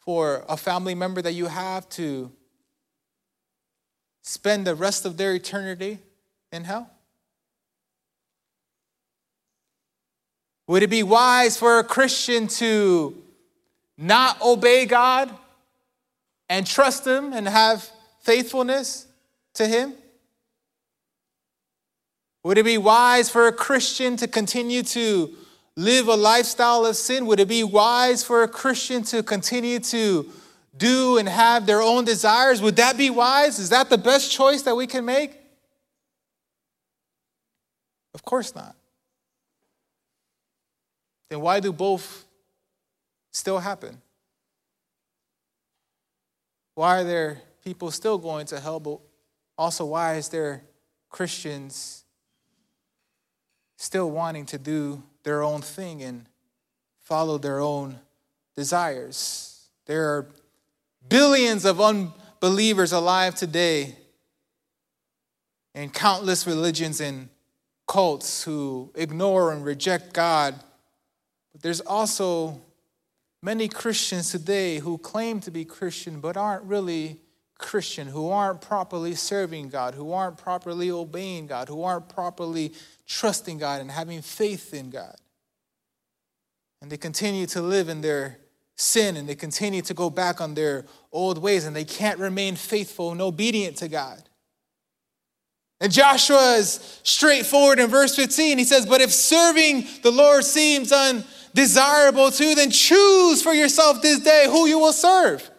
for 0.00 0.44
a 0.48 0.56
family 0.56 0.96
member 0.96 1.22
that 1.22 1.34
you 1.34 1.46
have 1.46 1.88
to 1.90 2.32
spend 4.22 4.66
the 4.66 4.74
rest 4.74 5.04
of 5.04 5.16
their 5.16 5.32
eternity 5.32 6.00
in 6.50 6.64
hell? 6.64 6.90
Would 10.66 10.82
it 10.82 10.90
be 10.90 11.04
wise 11.04 11.56
for 11.56 11.78
a 11.78 11.84
Christian 11.84 12.48
to 12.48 13.16
not 13.96 14.42
obey 14.42 14.86
God 14.86 15.30
and 16.48 16.66
trust 16.66 17.06
Him 17.06 17.32
and 17.32 17.46
have 17.46 17.88
faithfulness 18.22 19.06
to 19.54 19.68
Him? 19.68 19.94
Would 22.44 22.58
it 22.58 22.64
be 22.64 22.78
wise 22.78 23.30
for 23.30 23.46
a 23.46 23.52
Christian 23.52 24.16
to 24.16 24.26
continue 24.26 24.82
to 24.82 25.32
live 25.76 26.08
a 26.08 26.16
lifestyle 26.16 26.84
of 26.84 26.96
sin? 26.96 27.26
Would 27.26 27.40
it 27.40 27.48
be 27.48 27.62
wise 27.62 28.24
for 28.24 28.42
a 28.42 28.48
Christian 28.48 29.04
to 29.04 29.22
continue 29.22 29.78
to 29.78 30.28
do 30.76 31.18
and 31.18 31.28
have 31.28 31.66
their 31.66 31.80
own 31.80 32.04
desires? 32.04 32.60
Would 32.60 32.76
that 32.76 32.96
be 32.96 33.10
wise? 33.10 33.58
Is 33.58 33.70
that 33.70 33.90
the 33.90 33.98
best 33.98 34.32
choice 34.32 34.62
that 34.62 34.74
we 34.74 34.86
can 34.86 35.04
make? 35.04 35.38
Of 38.14 38.24
course 38.24 38.54
not. 38.54 38.74
Then 41.30 41.40
why 41.40 41.60
do 41.60 41.72
both 41.72 42.24
still 43.30 43.58
happen? 43.58 44.02
Why 46.74 47.00
are 47.00 47.04
there 47.04 47.42
people 47.64 47.90
still 47.90 48.18
going 48.18 48.46
to 48.46 48.58
hell, 48.58 48.80
but 48.80 48.98
also 49.56 49.86
why 49.86 50.16
is 50.16 50.28
there 50.28 50.62
Christians 51.08 52.01
still 53.82 54.08
wanting 54.12 54.46
to 54.46 54.58
do 54.58 55.02
their 55.24 55.42
own 55.42 55.60
thing 55.60 56.02
and 56.02 56.24
follow 57.00 57.36
their 57.36 57.58
own 57.58 57.98
desires? 58.54 59.66
There 59.86 60.08
are 60.08 60.28
billions 61.08 61.64
of 61.64 61.80
unbelievers 61.80 62.92
alive 62.92 63.34
today 63.34 63.96
and 65.74 65.92
countless 65.92 66.46
religions 66.46 67.00
and 67.00 67.28
cults 67.88 68.44
who 68.44 68.92
ignore 68.94 69.52
and 69.52 69.64
reject 69.64 70.12
God. 70.12 70.54
But 71.50 71.62
there's 71.62 71.80
also 71.80 72.60
many 73.42 73.66
Christians 73.66 74.30
today 74.30 74.78
who 74.78 74.96
claim 74.96 75.40
to 75.40 75.50
be 75.50 75.64
Christian 75.64 76.20
but 76.20 76.36
aren't 76.36 76.62
really 76.62 77.18
Christian, 77.62 78.08
who 78.08 78.28
aren't 78.30 78.60
properly 78.60 79.14
serving 79.14 79.70
God, 79.70 79.94
who 79.94 80.12
aren't 80.12 80.36
properly 80.36 80.90
obeying 80.90 81.46
God, 81.46 81.68
who 81.68 81.82
aren't 81.82 82.08
properly 82.08 82.72
trusting 83.06 83.58
God 83.58 83.80
and 83.80 83.90
having 83.90 84.20
faith 84.20 84.74
in 84.74 84.90
God. 84.90 85.16
And 86.80 86.90
they 86.90 86.96
continue 86.96 87.46
to 87.46 87.62
live 87.62 87.88
in 87.88 88.00
their 88.00 88.38
sin 88.76 89.16
and 89.16 89.28
they 89.28 89.34
continue 89.34 89.82
to 89.82 89.94
go 89.94 90.10
back 90.10 90.40
on 90.40 90.54
their 90.54 90.84
old 91.12 91.38
ways 91.38 91.64
and 91.64 91.74
they 91.74 91.84
can't 91.84 92.18
remain 92.18 92.56
faithful 92.56 93.12
and 93.12 93.20
obedient 93.20 93.76
to 93.78 93.88
God. 93.88 94.22
And 95.80 95.92
Joshua 95.92 96.54
is 96.54 97.00
straightforward 97.02 97.80
in 97.80 97.88
verse 97.90 98.14
15. 98.14 98.58
He 98.58 98.64
says, 98.64 98.86
But 98.86 99.00
if 99.00 99.12
serving 99.12 99.86
the 100.02 100.12
Lord 100.12 100.44
seems 100.44 100.92
undesirable 100.92 102.30
to, 102.30 102.44
you, 102.44 102.54
then 102.54 102.70
choose 102.70 103.42
for 103.42 103.52
yourself 103.52 104.00
this 104.00 104.20
day 104.20 104.46
who 104.48 104.66
you 104.66 104.78
will 104.78 104.92
serve. 104.92 105.50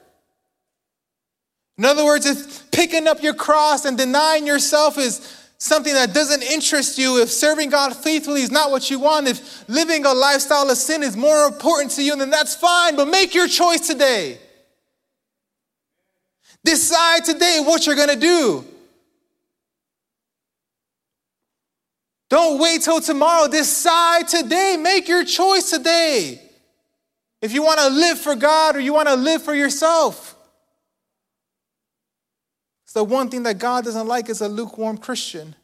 In 1.78 1.86
other 1.86 2.06
words, 2.06 2.26
if 2.26 2.72
picking 2.72 3.08
up 3.08 3.24
your 3.24 3.34
cross 3.34 3.86
and 3.86 3.98
denying 3.98 4.46
yourself 4.46 4.98
is 4.98 5.50
something 5.58 5.94
that 5.94 6.14
doesn't 6.14 6.44
interest 6.44 6.98
you, 6.98 7.22
if 7.22 7.30
serving 7.30 7.70
God 7.70 7.96
faithfully 7.96 8.42
is 8.42 8.52
not 8.52 8.70
what 8.70 8.92
you 8.92 9.00
want, 9.00 9.28
if 9.28 9.68
living 9.68 10.06
a 10.06 10.14
lifestyle 10.14 10.70
of 10.70 10.78
sin 10.78 11.02
is 11.02 11.18
more 11.18 11.46
important 11.48 11.92
to 11.92 12.04
you, 12.04 12.16
then 12.16 12.30
that's 12.30 12.56
fine, 12.56 12.96
but 12.96 13.08
make 13.08 13.34
your 13.34 13.48
choice 13.48 13.88
today. 13.88 14.38
Decide 16.64 17.26
today 17.26 17.60
what 17.64 17.86
you're 17.86 17.96
gonna 17.96 18.16
do. 18.16 18.66
Don't 22.30 22.60
wait 22.60 22.82
till 22.82 23.02
tomorrow. 23.02 23.48
Decide 23.48 24.28
today. 24.28 24.78
Make 24.80 25.08
your 25.08 25.24
choice 25.24 25.70
today. 25.70 26.42
If 27.42 27.54
you 27.54 27.64
wanna 27.64 27.90
live 27.90 28.18
for 28.18 28.36
God 28.36 28.76
or 28.76 28.80
you 28.80 28.94
wanna 28.94 29.16
live 29.16 29.44
for 29.44 29.54
yourself. 29.54 30.36
The 32.94 33.04
one 33.04 33.30
thing 33.30 33.44
that 33.44 33.58
God 33.58 33.86
doesn't 33.86 34.08
like 34.08 34.30
is 34.30 34.42
a 34.42 34.48
lukewarm 34.48 34.98
Christian. 34.98 35.56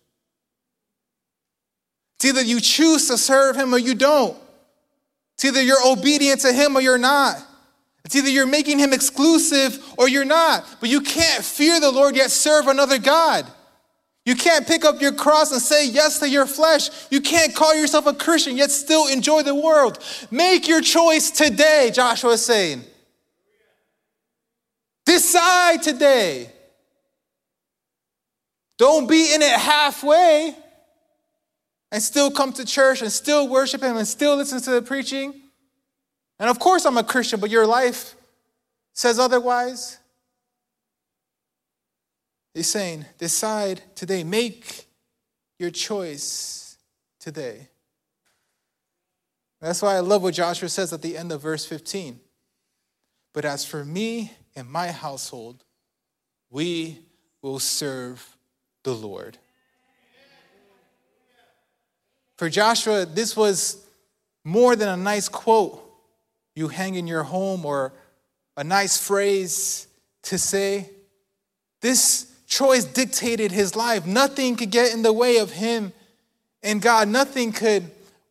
It's 2.15 2.25
either 2.25 2.41
you 2.41 2.59
choose 2.59 3.07
to 3.07 3.17
serve 3.17 3.55
Him 3.55 3.73
or 3.73 3.77
you 3.77 3.95
don't. 3.95 4.35
It's 5.35 5.45
either 5.45 5.61
you're 5.61 5.85
obedient 5.85 6.41
to 6.41 6.51
Him 6.51 6.75
or 6.75 6.81
you're 6.81 6.97
not. 6.97 7.37
It's 8.03 8.15
either 8.15 8.29
you're 8.29 8.47
making 8.47 8.79
Him 8.79 8.91
exclusive 8.91 9.79
or 9.97 10.09
you're 10.09 10.25
not. 10.25 10.65
But 10.79 10.89
you 10.89 11.01
can't 11.01 11.43
fear 11.43 11.79
the 11.79 11.91
Lord 11.91 12.15
yet 12.15 12.31
serve 12.31 12.67
another 12.67 12.97
God. 12.97 13.45
You 14.25 14.35
can't 14.35 14.67
pick 14.67 14.83
up 14.83 15.01
your 15.01 15.13
cross 15.13 15.51
and 15.51 15.61
say 15.61 15.87
yes 15.87 16.19
to 16.19 16.29
your 16.29 16.45
flesh. 16.45 16.89
You 17.09 17.21
can't 17.21 17.55
call 17.55 17.73
yourself 17.75 18.05
a 18.05 18.13
Christian 18.13 18.57
yet 18.57 18.71
still 18.71 19.07
enjoy 19.07 19.43
the 19.43 19.55
world. 19.55 19.99
Make 20.29 20.67
your 20.67 20.81
choice 20.81 21.31
today, 21.31 21.91
Joshua 21.93 22.31
is 22.31 22.45
saying. 22.45 22.83
Decide 25.05 25.81
today. 25.81 26.51
Don't 28.79 29.07
be 29.09 29.33
in 29.33 29.41
it 29.41 29.51
halfway 29.51 30.55
and 31.91 32.01
still 32.01 32.31
come 32.31 32.53
to 32.53 32.65
church 32.65 33.01
and 33.01 33.11
still 33.11 33.47
worship 33.49 33.83
Him 33.83 33.97
and 33.97 34.07
still 34.07 34.37
listen 34.37 34.61
to 34.61 34.71
the 34.71 34.81
preaching. 34.81 35.33
And 36.39 36.49
of 36.49 36.59
course, 36.59 36.85
I'm 36.85 36.97
a 36.97 37.03
Christian, 37.03 37.41
but 37.41 37.49
your 37.49 37.67
life 37.67 38.15
says 38.93 39.19
otherwise. 39.19 39.99
He's 42.53 42.69
saying, 42.69 43.05
decide 43.17 43.81
today, 43.95 44.23
make 44.23 44.85
your 45.59 45.71
choice 45.71 46.77
today. 47.19 47.67
That's 49.59 49.81
why 49.81 49.95
I 49.95 49.99
love 49.99 50.23
what 50.23 50.33
Joshua 50.33 50.69
says 50.69 50.93
at 50.93 51.01
the 51.01 51.17
end 51.17 51.33
of 51.33 51.41
verse 51.41 51.65
15. 51.65 52.17
But 53.33 53.43
as 53.43 53.65
for 53.65 53.83
me 53.83 54.31
and 54.55 54.69
my 54.69 54.87
household, 54.91 55.65
we 56.49 56.99
will 57.41 57.59
serve 57.59 58.37
the 58.83 58.93
Lord. 58.93 59.37
For 62.37 62.49
Joshua, 62.49 63.05
this 63.05 63.35
was 63.35 63.85
more 64.43 64.75
than 64.75 64.87
a 64.87 64.97
nice 64.97 65.27
quote 65.27 65.85
you 66.55 66.67
hang 66.67 66.95
in 66.95 67.07
your 67.07 67.23
home 67.23 67.65
or 67.65 67.93
a 68.57 68.63
nice 68.63 68.97
phrase 68.97 69.87
to 70.23 70.37
say. 70.37 70.89
This 71.81 72.31
choice 72.47 72.83
dictated 72.83 73.51
his 73.51 73.75
life. 73.75 74.05
Nothing 74.05 74.55
could 74.55 74.71
get 74.71 74.93
in 74.93 75.01
the 75.01 75.13
way 75.13 75.37
of 75.37 75.51
him 75.51 75.93
and 76.61 76.81
God. 76.81 77.07
Nothing 77.07 77.51
could 77.51 77.89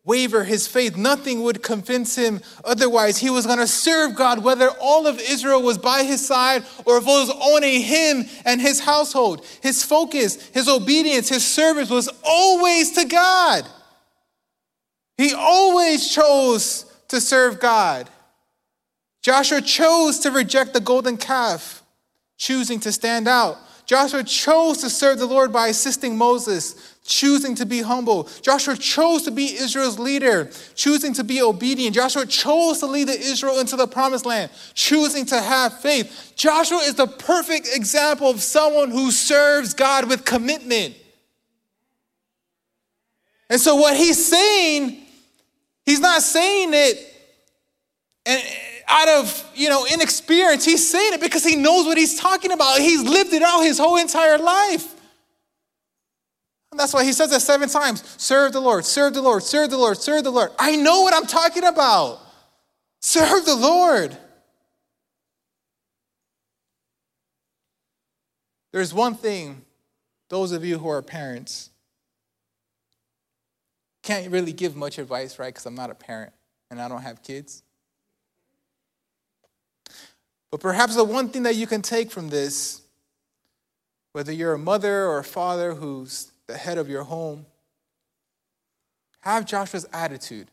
waver 0.09 0.43
his 0.43 0.67
faith. 0.67 0.97
Nothing 0.97 1.43
would 1.43 1.61
convince 1.61 2.15
him 2.15 2.41
otherwise. 2.65 3.19
He 3.19 3.29
was 3.29 3.45
going 3.45 3.59
to 3.59 3.67
serve 3.67 4.15
God, 4.15 4.43
whether 4.43 4.69
all 4.81 5.05
of 5.05 5.19
Israel 5.19 5.61
was 5.61 5.77
by 5.77 6.03
his 6.03 6.25
side 6.25 6.63
or 6.85 6.97
if 6.97 7.03
it 7.03 7.05
was 7.05 7.31
only 7.39 7.81
him 7.83 8.25
and 8.43 8.59
his 8.59 8.79
household. 8.79 9.45
His 9.61 9.83
focus, 9.83 10.47
his 10.47 10.67
obedience, 10.67 11.29
his 11.29 11.45
service 11.45 11.91
was 11.91 12.09
always 12.25 12.91
to 12.93 13.05
God. 13.05 13.67
He 15.15 15.35
always 15.35 16.09
chose 16.09 16.85
to 17.09 17.21
serve 17.21 17.59
God. 17.59 18.09
Joshua 19.21 19.61
chose 19.61 20.17
to 20.19 20.31
reject 20.31 20.73
the 20.73 20.79
golden 20.79 21.17
calf, 21.17 21.83
choosing 22.35 22.79
to 22.79 22.91
stand 22.91 23.27
out. 23.27 23.57
Joshua 23.85 24.23
chose 24.23 24.79
to 24.79 24.89
serve 24.89 25.19
the 25.19 25.27
Lord 25.27 25.51
by 25.53 25.67
assisting 25.67 26.17
Moses, 26.17 26.95
choosing 27.09 27.55
to 27.55 27.65
be 27.65 27.81
humble. 27.81 28.29
Joshua 28.41 28.77
chose 28.77 29.23
to 29.23 29.31
be 29.31 29.55
Israel's 29.55 29.97
leader, 29.99 30.49
choosing 30.75 31.13
to 31.15 31.23
be 31.23 31.41
obedient. 31.41 31.95
Joshua 31.95 32.25
chose 32.25 32.79
to 32.79 32.85
lead 32.85 33.07
the 33.07 33.19
Israel 33.19 33.59
into 33.59 33.75
the 33.75 33.87
promised 33.87 34.25
land, 34.25 34.51
choosing 34.75 35.25
to 35.25 35.41
have 35.41 35.79
faith. 35.81 36.33
Joshua 36.35 36.77
is 36.77 36.95
the 36.95 37.07
perfect 37.07 37.67
example 37.73 38.29
of 38.29 38.41
someone 38.41 38.91
who 38.91 39.11
serves 39.11 39.73
God 39.73 40.07
with 40.07 40.23
commitment. 40.23 40.95
And 43.49 43.59
so 43.59 43.75
what 43.75 43.97
he's 43.97 44.23
saying, 44.23 45.01
he's 45.85 45.99
not 45.99 46.21
saying 46.21 46.69
it 46.73 47.05
and 48.27 48.41
out 48.87 49.07
of 49.07 49.51
you 49.55 49.69
know 49.69 49.87
inexperience. 49.91 50.63
He's 50.63 50.87
saying 50.87 51.13
it 51.13 51.21
because 51.21 51.43
he 51.43 51.55
knows 51.55 51.87
what 51.87 51.97
he's 51.97 52.19
talking 52.19 52.51
about. 52.51 52.77
He's 52.79 53.01
lived 53.01 53.33
it 53.33 53.41
out 53.41 53.61
his 53.61 53.79
whole 53.79 53.97
entire 53.97 54.37
life. 54.37 54.98
That's 56.71 56.93
why 56.93 57.03
he 57.03 57.13
says 57.13 57.31
it 57.31 57.39
seven 57.41 57.67
times 57.67 58.03
serve 58.17 58.53
the 58.53 58.59
Lord, 58.59 58.85
serve 58.85 59.13
the 59.13 59.21
Lord, 59.21 59.43
serve 59.43 59.69
the 59.69 59.77
Lord, 59.77 59.97
serve 59.97 60.23
the 60.23 60.31
Lord. 60.31 60.51
I 60.59 60.75
know 60.75 61.01
what 61.01 61.13
I'm 61.13 61.25
talking 61.25 61.63
about. 61.63 62.19
Serve 63.01 63.45
the 63.45 63.55
Lord. 63.55 64.17
There's 68.71 68.93
one 68.93 69.15
thing, 69.15 69.63
those 70.29 70.51
of 70.51 70.63
you 70.63 70.77
who 70.77 70.89
are 70.89 71.01
parents, 71.01 71.71
can't 74.03 74.31
really 74.31 74.53
give 74.53 74.75
much 74.75 74.97
advice, 74.99 75.39
right? 75.39 75.47
Because 75.47 75.65
I'm 75.65 75.75
not 75.75 75.89
a 75.89 75.95
parent 75.95 76.33
and 76.69 76.79
I 76.81 76.87
don't 76.87 77.01
have 77.01 77.23
kids. 77.23 77.63
But 80.51 80.59
perhaps 80.59 80.95
the 80.95 81.03
one 81.03 81.29
thing 81.29 81.43
that 81.43 81.55
you 81.55 81.67
can 81.67 81.81
take 81.81 82.11
from 82.11 82.29
this, 82.29 82.81
whether 84.13 84.31
you're 84.31 84.53
a 84.53 84.59
mother 84.59 85.05
or 85.05 85.19
a 85.19 85.23
father 85.23 85.73
who's 85.73 86.31
the 86.49 86.57
head 86.57 86.79
of 86.79 86.89
your 86.89 87.03
home, 87.03 87.45
have 89.19 89.45
Joshua's 89.45 89.85
attitude 89.93 90.49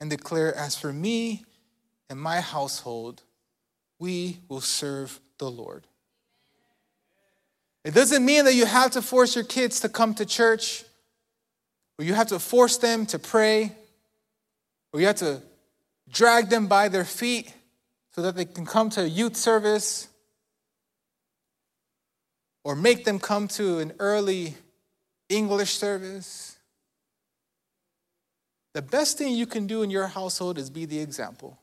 and 0.00 0.10
declare, 0.10 0.52
As 0.52 0.76
for 0.76 0.92
me 0.92 1.44
and 2.10 2.20
my 2.20 2.40
household, 2.40 3.22
we 4.00 4.40
will 4.48 4.60
serve 4.60 5.20
the 5.38 5.48
Lord. 5.48 5.86
It 7.84 7.94
doesn't 7.94 8.24
mean 8.24 8.44
that 8.44 8.54
you 8.54 8.66
have 8.66 8.90
to 8.92 9.02
force 9.02 9.36
your 9.36 9.44
kids 9.44 9.78
to 9.80 9.88
come 9.88 10.14
to 10.14 10.26
church, 10.26 10.82
or 11.96 12.04
you 12.04 12.14
have 12.14 12.28
to 12.28 12.40
force 12.40 12.76
them 12.78 13.06
to 13.06 13.20
pray, 13.20 13.70
or 14.92 14.98
you 14.98 15.06
have 15.06 15.16
to 15.16 15.42
drag 16.10 16.48
them 16.48 16.66
by 16.66 16.88
their 16.88 17.04
feet 17.04 17.54
so 18.16 18.22
that 18.22 18.34
they 18.34 18.46
can 18.46 18.66
come 18.66 18.90
to 18.90 19.02
a 19.02 19.06
youth 19.06 19.36
service, 19.36 20.08
or 22.64 22.74
make 22.74 23.04
them 23.04 23.20
come 23.20 23.46
to 23.46 23.78
an 23.78 23.92
early 24.00 24.56
English 25.34 25.70
service. 25.70 26.56
The 28.74 28.82
best 28.82 29.18
thing 29.18 29.34
you 29.34 29.46
can 29.46 29.66
do 29.66 29.82
in 29.82 29.90
your 29.90 30.06
household 30.06 30.58
is 30.58 30.70
be 30.70 30.86
the 30.86 31.00
example 31.00 31.58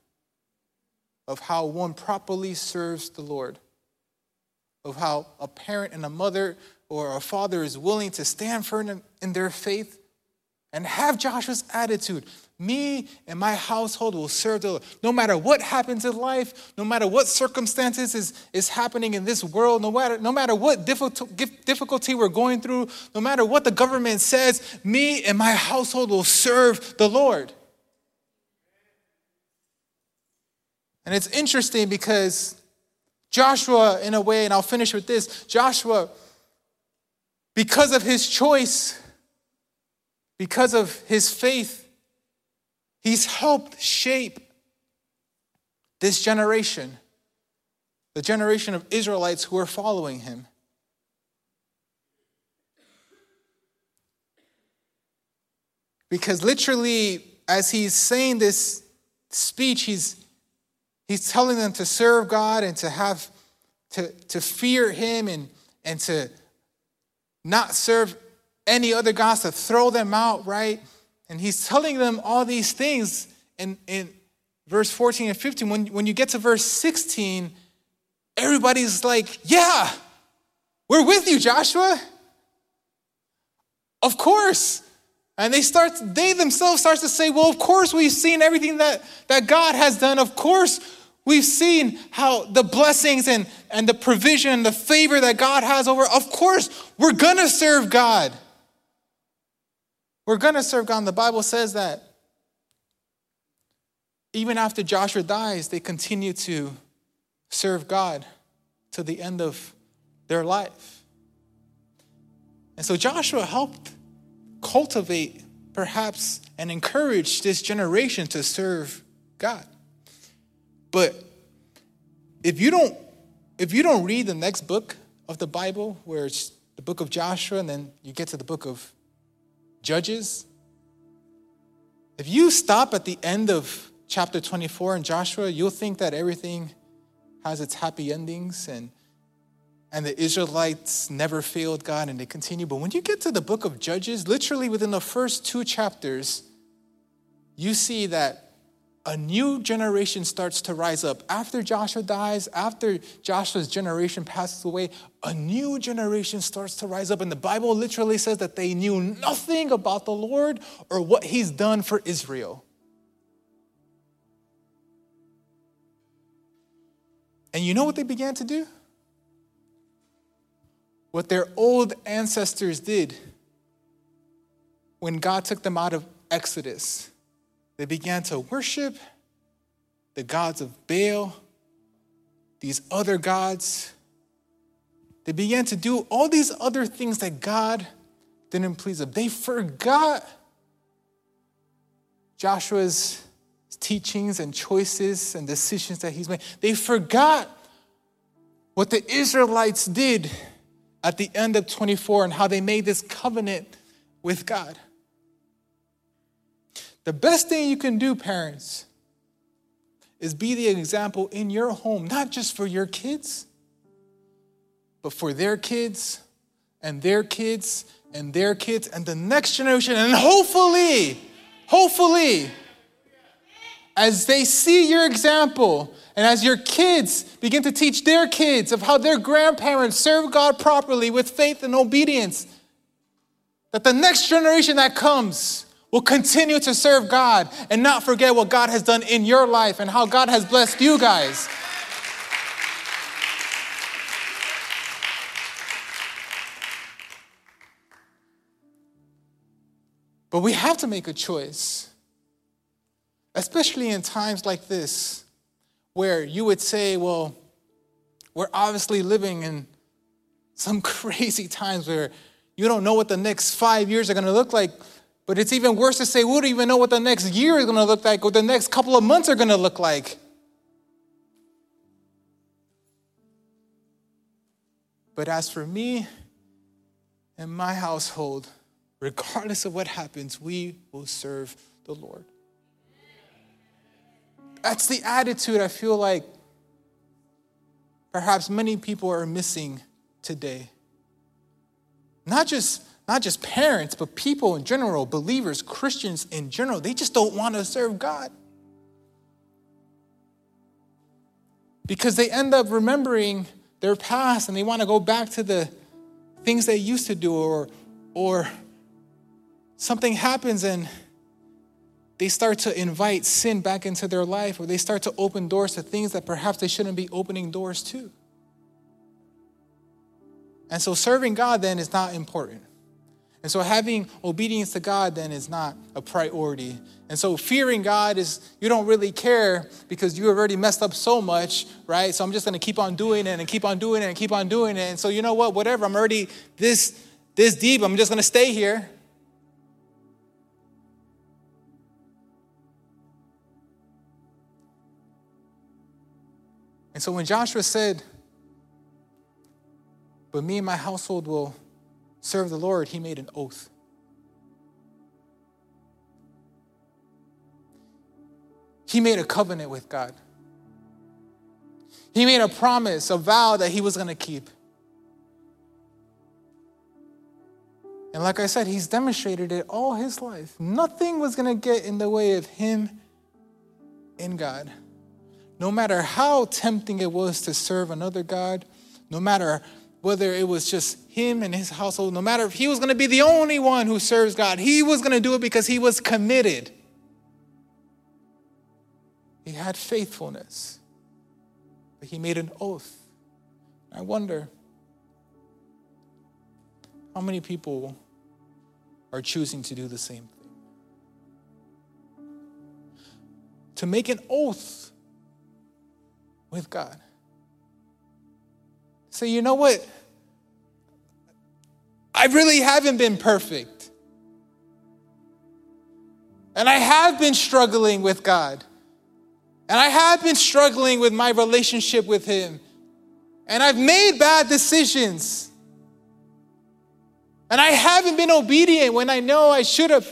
of 1.27 1.39
how 1.39 1.65
one 1.65 1.93
properly 1.93 2.53
serves 2.53 3.09
the 3.09 3.21
Lord 3.21 3.59
of 4.85 4.95
how 4.95 5.27
a 5.39 5.47
parent 5.47 5.93
and 5.93 6.05
a 6.05 6.09
mother 6.09 6.57
or 6.87 7.15
a 7.15 7.21
father 7.21 7.63
is 7.63 7.77
willing 7.77 8.11
to 8.11 8.25
stand 8.25 8.65
firm 8.65 9.01
in 9.21 9.33
their 9.33 9.49
faith 9.49 9.99
and 10.71 10.85
have 10.85 11.17
Joshua's 11.17 11.63
attitude. 11.73 12.25
Me 12.61 13.07
and 13.25 13.39
my 13.39 13.55
household 13.55 14.15
will 14.15 14.27
serve 14.27 14.59
the 14.61 14.71
Lord. 14.71 14.83
No 15.01 15.13
matter 15.13 15.37
what 15.37 15.61
happens 15.61 16.03
in 16.03 16.17
life, 16.17 16.73
no 16.77 16.83
matter 16.83 17.07
what 17.07 17.25
circumstances 17.27 18.13
is, 18.13 18.33
is 18.51 18.67
happening 18.67 19.13
in 19.13 19.23
this 19.23 19.45
world, 19.45 19.81
no 19.81 19.89
matter, 19.91 20.17
no 20.17 20.33
matter 20.33 20.53
what 20.53 20.85
difficulty 20.85 22.15
we're 22.15 22.27
going 22.27 22.59
through, 22.59 22.89
no 23.15 23.21
matter 23.21 23.45
what 23.45 23.63
the 23.63 23.71
government 23.71 24.19
says, 24.19 24.77
me 24.83 25.23
and 25.23 25.37
my 25.37 25.51
household 25.51 26.09
will 26.09 26.25
serve 26.25 26.97
the 26.97 27.07
Lord. 27.07 27.53
And 31.05 31.15
it's 31.15 31.27
interesting 31.27 31.87
because 31.87 32.61
Joshua, 33.31 34.01
in 34.01 34.13
a 34.15 34.21
way, 34.21 34.43
and 34.43 34.53
I'll 34.53 34.61
finish 34.61 34.93
with 34.93 35.07
this 35.07 35.45
Joshua, 35.45 36.09
because 37.55 37.93
of 37.93 38.03
his 38.03 38.27
choice, 38.27 39.01
because 40.37 40.73
of 40.73 40.93
his 41.07 41.33
faith, 41.33 41.85
he's 43.01 43.25
helped 43.25 43.81
shape 43.81 44.39
this 45.99 46.21
generation, 46.21 46.97
the 48.15 48.21
generation 48.21 48.73
of 48.73 48.85
Israelites 48.91 49.45
who 49.45 49.57
are 49.57 49.65
following 49.65 50.19
him. 50.19 50.47
Because 56.09 56.43
literally, 56.43 57.23
as 57.47 57.69
he's 57.69 57.93
saying 57.93 58.39
this 58.39 58.83
speech, 59.29 59.83
he's 59.83 60.19
He's 61.09 61.27
telling 61.31 61.57
them 61.57 61.73
to 61.73 61.85
serve 61.87 62.27
God 62.27 62.63
and 62.63 62.77
to 62.77 62.89
have 62.89 63.31
to, 63.93 64.11
to 64.27 64.39
fear 64.39 64.91
him 64.91 65.27
and, 65.27 65.49
and 65.83 65.99
to 66.01 66.29
not 67.43 67.73
serve 67.73 68.15
any 68.67 68.93
other 68.93 69.11
gods, 69.11 69.41
to 69.41 69.51
throw 69.51 69.89
them 69.89 70.13
out, 70.13 70.45
right? 70.45 70.79
And 71.29 71.39
he's 71.39 71.67
telling 71.67 71.97
them 71.97 72.19
all 72.23 72.43
these 72.45 72.71
things 72.71 73.27
in, 73.57 73.77
in 73.87 74.09
verse 74.67 74.91
14 74.91 75.29
and 75.29 75.37
15. 75.37 75.69
When, 75.69 75.85
when 75.87 76.05
you 76.07 76.13
get 76.13 76.29
to 76.29 76.39
verse 76.39 76.65
16, 76.65 77.51
everybody's 78.35 79.03
like, 79.03 79.39
Yeah, 79.43 79.91
we're 80.89 81.05
with 81.05 81.27
you, 81.27 81.39
Joshua. 81.39 82.01
Of 84.01 84.17
course. 84.17 84.83
And 85.37 85.53
they 85.53 85.61
start, 85.61 85.93
they 86.01 86.33
themselves 86.33 86.81
start 86.81 86.99
to 86.99 87.09
say, 87.09 87.29
Well, 87.29 87.49
of 87.49 87.59
course, 87.59 87.93
we've 87.93 88.11
seen 88.11 88.41
everything 88.41 88.77
that, 88.77 89.03
that 89.27 89.47
God 89.47 89.75
has 89.75 89.99
done. 89.99 90.17
Of 90.17 90.35
course, 90.35 90.79
We've 91.29 91.45
seen 91.45 91.99
how 92.09 92.45
the 92.45 92.63
blessings 92.63 93.27
and, 93.27 93.45
and 93.69 93.87
the 93.87 93.93
provision, 93.93 94.63
the 94.63 94.71
favor 94.71 95.21
that 95.21 95.37
God 95.37 95.63
has 95.63 95.87
over. 95.87 96.03
Of 96.03 96.31
course, 96.31 96.91
we're 96.97 97.13
gonna 97.13 97.47
serve 97.47 97.91
God. 97.91 98.33
We're 100.29 100.37
gonna 100.37 100.61
serve 100.61 100.85
God. 100.85 100.99
And 100.99 101.07
the 101.07 101.11
Bible 101.11 101.41
says 101.41 101.73
that 101.73 102.03
even 104.31 104.59
after 104.59 104.83
Joshua 104.83 105.23
dies, 105.23 105.69
they 105.69 105.79
continue 105.79 106.33
to 106.33 106.71
serve 107.49 107.87
God 107.87 108.27
to 108.91 109.01
the 109.01 109.23
end 109.23 109.41
of 109.41 109.73
their 110.27 110.43
life. 110.43 111.01
And 112.77 112.85
so 112.85 112.95
Joshua 112.95 113.43
helped 113.43 113.89
cultivate, 114.61 115.41
perhaps, 115.73 116.41
and 116.59 116.69
encourage 116.69 117.41
this 117.41 117.63
generation 117.63 118.27
to 118.27 118.43
serve 118.43 119.01
God. 119.39 119.65
But 120.91 121.15
if 122.43 122.61
you 122.61 122.69
don't 122.69 122.95
if 123.57 123.73
you 123.73 123.81
don't 123.81 124.03
read 124.03 124.27
the 124.27 124.35
next 124.35 124.67
book 124.67 124.95
of 125.27 125.39
the 125.39 125.47
Bible, 125.47 125.97
where 126.05 126.27
it's 126.27 126.51
the 126.75 126.83
book 126.83 127.01
of 127.01 127.09
Joshua, 127.09 127.57
and 127.57 127.67
then 127.67 127.91
you 128.03 128.13
get 128.13 128.27
to 128.27 128.37
the 128.37 128.43
book 128.43 128.67
of 128.67 128.93
Judges, 129.81 130.45
if 132.17 132.27
you 132.27 132.51
stop 132.51 132.93
at 132.93 133.05
the 133.05 133.17
end 133.23 133.49
of 133.49 133.91
chapter 134.07 134.41
24 134.41 134.97
in 134.97 135.03
Joshua, 135.03 135.49
you'll 135.49 135.69
think 135.69 135.99
that 135.99 136.13
everything 136.13 136.71
has 137.43 137.61
its 137.61 137.75
happy 137.75 138.11
endings 138.11 138.67
and 138.67 138.91
and 139.91 140.05
the 140.05 140.21
Israelites 140.21 141.09
never 141.09 141.41
failed 141.41 141.83
God 141.83 142.09
and 142.09 142.19
they 142.19 142.25
continue. 142.25 142.67
But 142.67 142.75
when 142.75 142.91
you 142.91 143.01
get 143.01 143.21
to 143.21 143.31
the 143.31 143.41
book 143.41 143.65
of 143.65 143.79
Judges, 143.79 144.27
literally 144.27 144.69
within 144.69 144.91
the 144.91 145.01
first 145.01 145.45
two 145.45 145.63
chapters, 145.63 146.43
you 147.55 147.73
see 147.73 148.05
that 148.07 148.48
a 149.05 149.15
new 149.15 149.61
generation 149.61 150.25
starts 150.25 150.61
to 150.63 150.73
rise 150.73 151.03
up. 151.03 151.23
After 151.29 151.63
Joshua 151.63 152.03
dies, 152.03 152.47
after 152.49 152.99
Joshua's 153.21 153.67
generation 153.67 154.25
passes 154.25 154.63
away, 154.65 154.89
a 155.23 155.33
new 155.33 155.79
generation 155.79 156.41
starts 156.41 156.75
to 156.77 156.87
rise 156.87 157.09
up. 157.09 157.21
And 157.21 157.31
the 157.31 157.37
Bible 157.37 157.75
literally 157.75 158.17
says 158.17 158.39
that 158.39 158.55
they 158.55 158.73
knew 158.73 158.99
nothing 158.99 159.71
about 159.71 160.05
the 160.05 160.11
Lord 160.11 160.59
or 160.89 161.01
what 161.01 161.23
he's 161.23 161.49
done 161.49 161.81
for 161.81 162.01
Israel. 162.05 162.65
And 167.53 167.63
you 167.63 167.73
know 167.73 167.85
what 167.85 167.95
they 167.95 168.03
began 168.03 168.35
to 168.35 168.43
do? 168.43 168.67
What 171.11 171.29
their 171.29 171.47
old 171.55 171.93
ancestors 172.05 172.79
did 172.79 173.15
when 174.99 175.17
God 175.17 175.45
took 175.45 175.63
them 175.63 175.77
out 175.77 175.93
of 175.93 176.05
Exodus 176.29 177.09
they 177.79 177.85
began 177.85 178.21
to 178.23 178.41
worship 178.41 178.97
the 180.13 180.21
gods 180.21 180.59
of 180.59 180.85
Baal, 180.85 181.33
these 182.59 182.81
other 182.91 183.17
gods. 183.17 183.93
They 185.23 185.31
began 185.31 185.63
to 185.63 185.77
do 185.77 185.99
all 186.09 186.27
these 186.27 186.51
other 186.59 186.85
things 186.85 187.19
that 187.19 187.39
God 187.39 187.87
didn't 188.49 188.75
please 188.75 188.97
them. 188.97 189.11
They 189.11 189.29
forgot 189.29 190.27
Joshua's 192.35 193.25
teachings 193.79 194.41
and 194.41 194.53
choices 194.53 195.33
and 195.35 195.47
decisions 195.47 195.99
that 195.99 196.11
he's 196.11 196.27
made. 196.27 196.41
They 196.59 196.73
forgot 196.73 197.47
what 198.73 198.89
the 198.89 199.09
Israelites 199.09 199.85
did 199.85 200.29
at 201.01 201.15
the 201.15 201.31
end 201.33 201.55
of 201.55 201.65
24 201.65 202.25
and 202.25 202.33
how 202.33 202.49
they 202.49 202.59
made 202.59 202.83
this 202.83 203.01
covenant 203.01 203.77
with 204.21 204.45
God. 204.45 204.77
The 207.09 207.13
best 207.13 207.49
thing 207.49 207.71
you 207.71 207.75
can 207.75 207.97
do, 207.97 208.13
parents, 208.13 208.85
is 210.19 210.35
be 210.35 210.53
the 210.53 210.67
example 210.67 211.27
in 211.29 211.49
your 211.49 211.71
home, 211.71 212.05
not 212.05 212.29
just 212.29 212.55
for 212.55 212.67
your 212.67 212.85
kids, 212.85 213.47
but 215.01 215.11
for 215.11 215.33
their 215.33 215.57
kids 215.57 216.21
and 216.83 217.01
their 217.01 217.23
kids 217.23 217.85
and 218.13 218.31
their 218.31 218.53
kids 218.53 218.87
and 218.87 219.07
the 219.07 219.15
next 219.15 219.55
generation. 219.55 219.95
And 219.95 220.13
hopefully, 220.13 221.19
hopefully, 221.65 222.51
as 223.97 224.27
they 224.27 224.45
see 224.45 224.87
your 224.87 225.07
example 225.07 225.91
and 226.15 226.27
as 226.27 226.43
your 226.43 226.57
kids 226.57 227.23
begin 227.37 227.63
to 227.63 227.71
teach 227.71 228.03
their 228.03 228.27
kids 228.27 228.71
of 228.71 228.83
how 228.83 228.99
their 228.99 229.17
grandparents 229.17 229.97
serve 229.97 230.31
God 230.31 230.59
properly 230.59 231.09
with 231.09 231.31
faith 231.31 231.63
and 231.63 231.73
obedience, 231.73 232.45
that 233.71 233.83
the 233.83 233.93
next 233.93 234.29
generation 234.29 234.75
that 234.75 234.93
comes 234.95 235.65
will 235.91 236.01
continue 236.01 236.59
to 236.59 236.73
serve 236.73 237.09
God 237.09 237.49
and 237.69 237.81
not 237.81 238.03
forget 238.03 238.35
what 238.35 238.49
God 238.49 238.69
has 238.69 238.83
done 238.83 239.03
in 239.03 239.25
your 239.25 239.47
life 239.47 239.79
and 239.79 239.89
how 239.89 240.05
God 240.05 240.29
has 240.29 240.45
blessed 240.45 240.81
you 240.81 240.99
guys. 240.99 241.47
But 250.29 250.41
we 250.41 250.53
have 250.53 250.77
to 250.77 250.87
make 250.87 251.07
a 251.07 251.13
choice, 251.13 251.89
especially 253.33 253.89
in 253.89 254.03
times 254.03 254.45
like 254.45 254.67
this, 254.67 255.23
where 255.93 256.23
you 256.23 256.45
would 256.45 256.61
say, 256.61 256.97
well, 256.97 257.35
we're 258.35 258.49
obviously 258.53 259.01
living 259.01 259.43
in 259.43 259.65
some 260.53 260.81
crazy 260.83 261.47
times 261.47 261.87
where 261.87 262.11
you 262.55 262.67
don't 262.67 262.83
know 262.83 262.93
what 262.93 263.07
the 263.07 263.17
next 263.17 263.55
five 263.55 263.89
years 263.89 264.09
are 264.09 264.13
going 264.13 264.25
to 264.25 264.31
look 264.31 264.53
like. 264.53 264.71
But 265.29 265.37
it's 265.37 265.53
even 265.53 265.75
worse 265.75 265.97
to 265.97 266.07
say 266.07 266.23
we 266.23 266.33
don't 266.33 266.45
even 266.45 266.67
know 266.67 266.77
what 266.77 266.89
the 266.89 266.99
next 266.99 267.29
year 267.35 267.59
is 267.59 267.65
going 267.65 267.77
to 267.77 267.83
look 267.83 268.03
like 268.03 268.25
or 268.25 268.31
the 268.31 268.41
next 268.41 268.71
couple 268.71 268.97
of 268.97 269.03
months 269.03 269.29
are 269.29 269.35
going 269.35 269.49
to 269.49 269.57
look 269.57 269.77
like. 269.77 270.17
But 275.13 275.27
as 275.27 275.47
for 275.47 275.67
me 275.67 276.07
and 277.37 277.51
my 277.51 277.75
household, 277.75 278.47
regardless 278.99 279.65
of 279.65 279.75
what 279.75 279.87
happens, 279.87 280.41
we 280.41 280.77
will 280.91 281.05
serve 281.05 281.55
the 281.83 281.93
Lord. 281.93 282.25
That's 284.63 284.87
the 284.87 284.99
attitude 285.03 285.61
I 285.61 285.67
feel 285.67 285.95
like 285.95 286.23
perhaps 288.11 288.49
many 288.49 288.77
people 288.77 289.09
are 289.11 289.27
missing 289.27 289.79
today. 290.23 290.71
Not 292.25 292.47
just, 292.47 292.81
not 293.09 293.23
just 293.23 293.41
parents, 293.41 293.95
but 293.95 294.13
people 294.13 294.55
in 294.55 294.63
general, 294.63 295.03
believers, 295.03 295.63
Christians 295.63 296.27
in 296.29 296.51
general, 296.51 296.79
they 296.79 296.93
just 296.93 297.11
don't 297.11 297.33
want 297.33 297.55
to 297.55 297.65
serve 297.65 297.97
God. 297.97 298.31
Because 301.87 302.15
they 302.15 302.29
end 302.29 302.53
up 302.53 302.67
remembering 302.69 303.47
their 303.79 303.95
past 303.95 304.47
and 304.47 304.55
they 304.55 304.61
want 304.61 304.81
to 304.81 304.85
go 304.85 304.99
back 304.99 305.31
to 305.31 305.41
the 305.41 305.67
things 306.43 306.67
they 306.67 306.75
used 306.75 307.07
to 307.07 307.15
do 307.15 307.33
or, 307.33 307.67
or 308.13 308.47
something 309.75 310.13
happens 310.13 310.63
and 310.63 310.87
they 312.19 312.29
start 312.29 312.59
to 312.59 312.79
invite 312.79 313.25
sin 313.25 313.61
back 313.61 313.87
into 313.87 314.07
their 314.07 314.23
life 314.23 314.59
or 314.59 314.67
they 314.67 314.77
start 314.77 315.01
to 315.01 315.13
open 315.17 315.47
doors 315.47 315.73
to 315.73 315.81
things 315.81 316.11
that 316.11 316.27
perhaps 316.27 316.59
they 316.59 316.67
shouldn't 316.67 316.95
be 316.95 317.09
opening 317.11 317.49
doors 317.49 317.81
to. 317.81 318.11
And 320.69 320.79
so 320.79 320.93
serving 320.93 321.33
God 321.33 321.63
then 321.63 321.79
is 321.79 321.91
not 321.91 322.13
important. 322.13 322.61
And 323.41 323.51
so 323.51 323.61
having 323.61 324.09
obedience 324.23 324.73
to 324.73 324.79
God 324.79 325.15
then 325.15 325.31
is 325.31 325.47
not 325.47 325.77
a 325.95 326.01
priority. 326.01 326.77
And 327.07 327.17
so 327.17 327.37
fearing 327.37 327.81
God 327.81 328.17
is, 328.17 328.41
you 328.59 328.67
don't 328.67 328.85
really 328.85 329.11
care 329.11 329.69
because 329.87 330.19
you 330.19 330.27
have 330.27 330.37
already 330.37 330.57
messed 330.57 330.83
up 330.83 330.93
so 330.93 331.21
much, 331.21 331.65
right? 331.87 332.13
So 332.13 332.23
I'm 332.23 332.33
just 332.33 332.45
gonna 332.45 332.59
keep 332.59 332.77
on 332.77 332.95
doing 332.95 333.27
it 333.27 333.39
and 333.39 333.47
keep 333.47 333.63
on 333.63 333.79
doing 333.79 334.03
it 334.03 334.07
and 334.07 334.15
keep 334.15 334.33
on 334.33 334.49
doing 334.49 334.75
it. 334.75 334.81
And 334.81 334.99
so 334.99 335.07
you 335.07 335.21
know 335.21 335.33
what, 335.33 335.53
whatever, 335.53 335.85
I'm 335.85 335.95
already 335.95 336.27
this, 336.57 337.05
this 337.35 337.55
deep, 337.55 337.81
I'm 337.81 337.95
just 337.95 338.11
gonna 338.11 338.23
stay 338.23 338.51
here. 338.51 338.89
And 346.93 347.01
so 347.01 347.13
when 347.13 347.23
Joshua 347.23 347.63
said, 347.63 348.03
But 350.31 350.43
me 350.43 350.57
and 350.57 350.65
my 350.65 350.75
household 350.75 351.27
will 351.27 351.55
serve 352.21 352.49
the 352.49 352.57
Lord, 352.57 352.89
he 352.89 352.99
made 352.99 353.19
an 353.19 353.29
oath. 353.35 353.69
He 358.87 358.99
made 358.99 359.19
a 359.19 359.23
covenant 359.23 359.69
with 359.69 359.87
God. 359.87 360.13
He 362.13 362.25
made 362.25 362.41
a 362.41 362.49
promise, 362.49 363.09
a 363.11 363.17
vow 363.17 363.55
that 363.57 363.69
he 363.69 363.81
was 363.81 363.95
going 363.95 364.07
to 364.07 364.15
keep. 364.15 364.49
And 368.13 368.23
like 368.23 368.39
I 368.39 368.47
said, 368.47 368.65
he's 368.65 368.87
demonstrated 368.87 369.51
it 369.51 369.65
all 369.69 369.93
his 369.93 370.21
life. 370.21 370.59
Nothing 370.59 371.19
was 371.19 371.35
going 371.35 371.45
to 371.45 371.67
get 371.67 371.85
in 371.85 371.99
the 371.99 372.09
way 372.09 372.33
of 372.33 372.47
him 372.47 372.89
in 374.17 374.35
God 374.35 374.71
no 375.59 375.71
matter 375.71 376.01
how 376.01 376.45
tempting 376.45 376.99
it 376.99 377.11
was 377.11 377.41
to 377.41 377.53
serve 377.53 377.91
another 377.91 378.23
God, 378.23 378.65
no 379.09 379.19
matter 379.19 379.61
whether 380.01 380.33
it 380.33 380.47
was 380.47 380.69
just 380.69 380.97
him 381.09 381.43
and 381.43 381.53
his 381.53 381.69
household, 381.69 382.13
no 382.13 382.21
matter 382.21 382.45
if 382.45 382.53
he 382.53 382.67
was 382.67 382.79
going 382.79 382.89
to 382.89 382.95
be 382.95 383.07
the 383.07 383.21
only 383.21 383.59
one 383.59 383.87
who 383.87 383.99
serves 383.99 384.35
God, 384.35 384.59
he 384.59 384.81
was 384.81 385.01
going 385.01 385.11
to 385.11 385.19
do 385.19 385.35
it 385.35 385.41
because 385.41 385.67
he 385.67 385.79
was 385.79 385.99
committed. 385.99 386.71
He 389.43 389.51
had 389.51 389.75
faithfulness, 389.75 390.79
but 391.99 392.09
he 392.09 392.19
made 392.19 392.37
an 392.37 392.51
oath. 392.61 392.95
I 393.91 394.01
wonder 394.01 394.47
how 397.15 397.21
many 397.21 397.41
people 397.41 397.97
are 399.11 399.21
choosing 399.21 399.63
to 399.63 399.75
do 399.75 399.87
the 399.87 399.97
same 399.97 400.29
thing. 400.39 400.49
To 403.75 403.85
make 403.85 404.07
an 404.07 404.19
oath 404.29 404.91
with 406.51 406.69
God. 406.69 406.97
So, 409.09 409.25
you 409.25 409.41
know 409.41 409.55
what? 409.55 409.87
I 412.13 412.25
really 412.25 412.59
haven't 412.59 412.97
been 412.97 413.17
perfect. 413.17 413.89
And 416.55 416.67
I 416.67 416.75
have 416.75 417.19
been 417.19 417.33
struggling 417.33 418.01
with 418.01 418.23
God. 418.23 418.63
And 419.69 419.79
I 419.79 419.87
have 419.87 420.23
been 420.23 420.35
struggling 420.35 420.99
with 420.99 421.13
my 421.13 421.29
relationship 421.29 422.05
with 422.05 422.25
Him. 422.25 422.59
And 423.47 423.63
I've 423.63 423.77
made 423.77 424.17
bad 424.19 424.49
decisions. 424.49 425.49
And 427.49 427.61
I 427.61 427.67
haven't 427.67 428.17
been 428.17 428.31
obedient 428.31 428.93
when 428.93 429.09
I 429.09 429.19
know 429.19 429.49
I 429.49 429.61
should 429.61 429.89
have. 429.89 430.07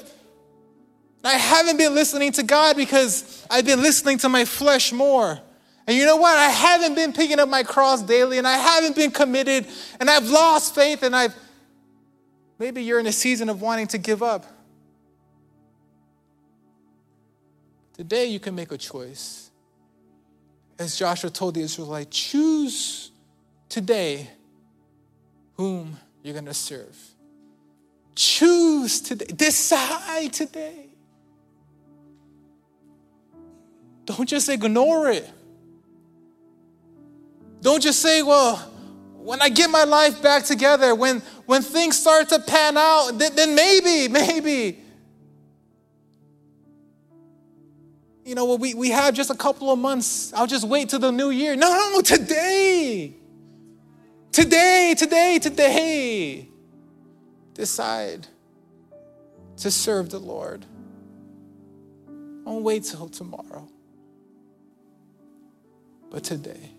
I 1.24 1.34
haven't 1.34 1.78
been 1.78 1.93
listening 1.93 2.32
to 2.34 2.43
God 2.43 2.78
because 2.78 3.45
I've 3.50 3.66
been 3.66 3.82
listening 3.82 4.18
to 4.20 4.30
my 4.30 4.45
flesh 4.45 4.93
more. 4.93 5.39
And 5.88 5.96
you 5.96 6.06
know 6.06 6.18
what? 6.18 6.38
I 6.38 6.50
haven't 6.50 6.96
been 6.96 7.14
picking 7.14 7.40
up 7.40 7.48
my 7.48 7.64
cross 7.64 8.02
daily 8.02 8.38
and 8.38 8.46
I 8.46 8.58
haven't 8.58 8.96
been 8.96 9.10
committed 9.10 9.66
and 10.02 10.10
I've 10.10 10.30
lost 10.30 10.76
faith 10.76 11.02
and 11.02 11.16
I've 11.16 11.34
maybe 12.60 12.84
you're 12.84 13.00
in 13.00 13.08
a 13.08 13.12
season 13.14 13.50
of 13.50 13.62
wanting 13.62 13.88
to 13.88 13.98
give 13.98 14.22
up. 14.22 14.46
Today 17.94 18.26
you 18.26 18.40
can 18.40 18.54
make 18.54 18.72
a 18.74 18.78
choice. 18.78 19.50
As 20.78 20.96
Joshua 20.96 21.30
told 21.30 21.56
the 21.56 21.62
Israelites, 21.62 22.16
choose 22.16 23.12
today 23.70 24.30
whom 25.54 25.98
you're 26.22 26.34
going 26.34 26.46
to 26.46 26.54
serve. 26.54 26.96
Choose 28.14 29.02
today. 29.02 29.26
Decide 29.26 30.34
today. 30.34 30.88
Don't 34.06 34.28
just 34.28 34.50
ignore 34.50 35.10
it. 35.10 35.28
Don't 37.68 37.84
just 37.84 38.01
say, 38.01 38.24
well, 38.24 38.55
when 39.18 39.41
I 39.41 39.49
get 39.49 39.70
my 39.70 39.84
life 39.84 40.22
back 40.22 40.45
together, 40.45 40.95
when, 40.95 41.20
when 41.47 41.61
things 41.61 41.99
start 41.99 42.30
to 42.30 42.39
pan 42.39 42.78
out, 42.78 43.11
then, 43.18 43.36
then 43.36 43.55
maybe, 43.55 44.07
maybe. 44.13 44.80
You 48.24 48.36
know, 48.36 48.45
well, 48.45 48.57
we, 48.57 48.74
we 48.74 48.91
have 48.91 49.13
just 49.13 49.32
a 49.32 49.36
couple 49.36 49.70
of 49.70 49.78
months. 49.80 50.32
I'll 50.32 50.47
just 50.47 50.65
wait 50.65 50.88
till 50.88 50.99
the 50.99 51.11
new 51.11 51.30
year. 51.30 51.57
No, 51.57 51.91
no, 51.91 51.99
today. 51.99 53.18
Today, 54.32 54.95
today, 54.97 55.38
today. 55.38 56.47
Decide 57.53 58.28
to 59.57 59.70
serve 59.70 60.09
the 60.09 60.20
Lord. 60.20 60.65
Don't 62.45 62.63
wait 62.63 62.86
till 62.86 63.09
tomorrow, 63.09 63.68
but 66.09 66.24
today. 66.24 66.77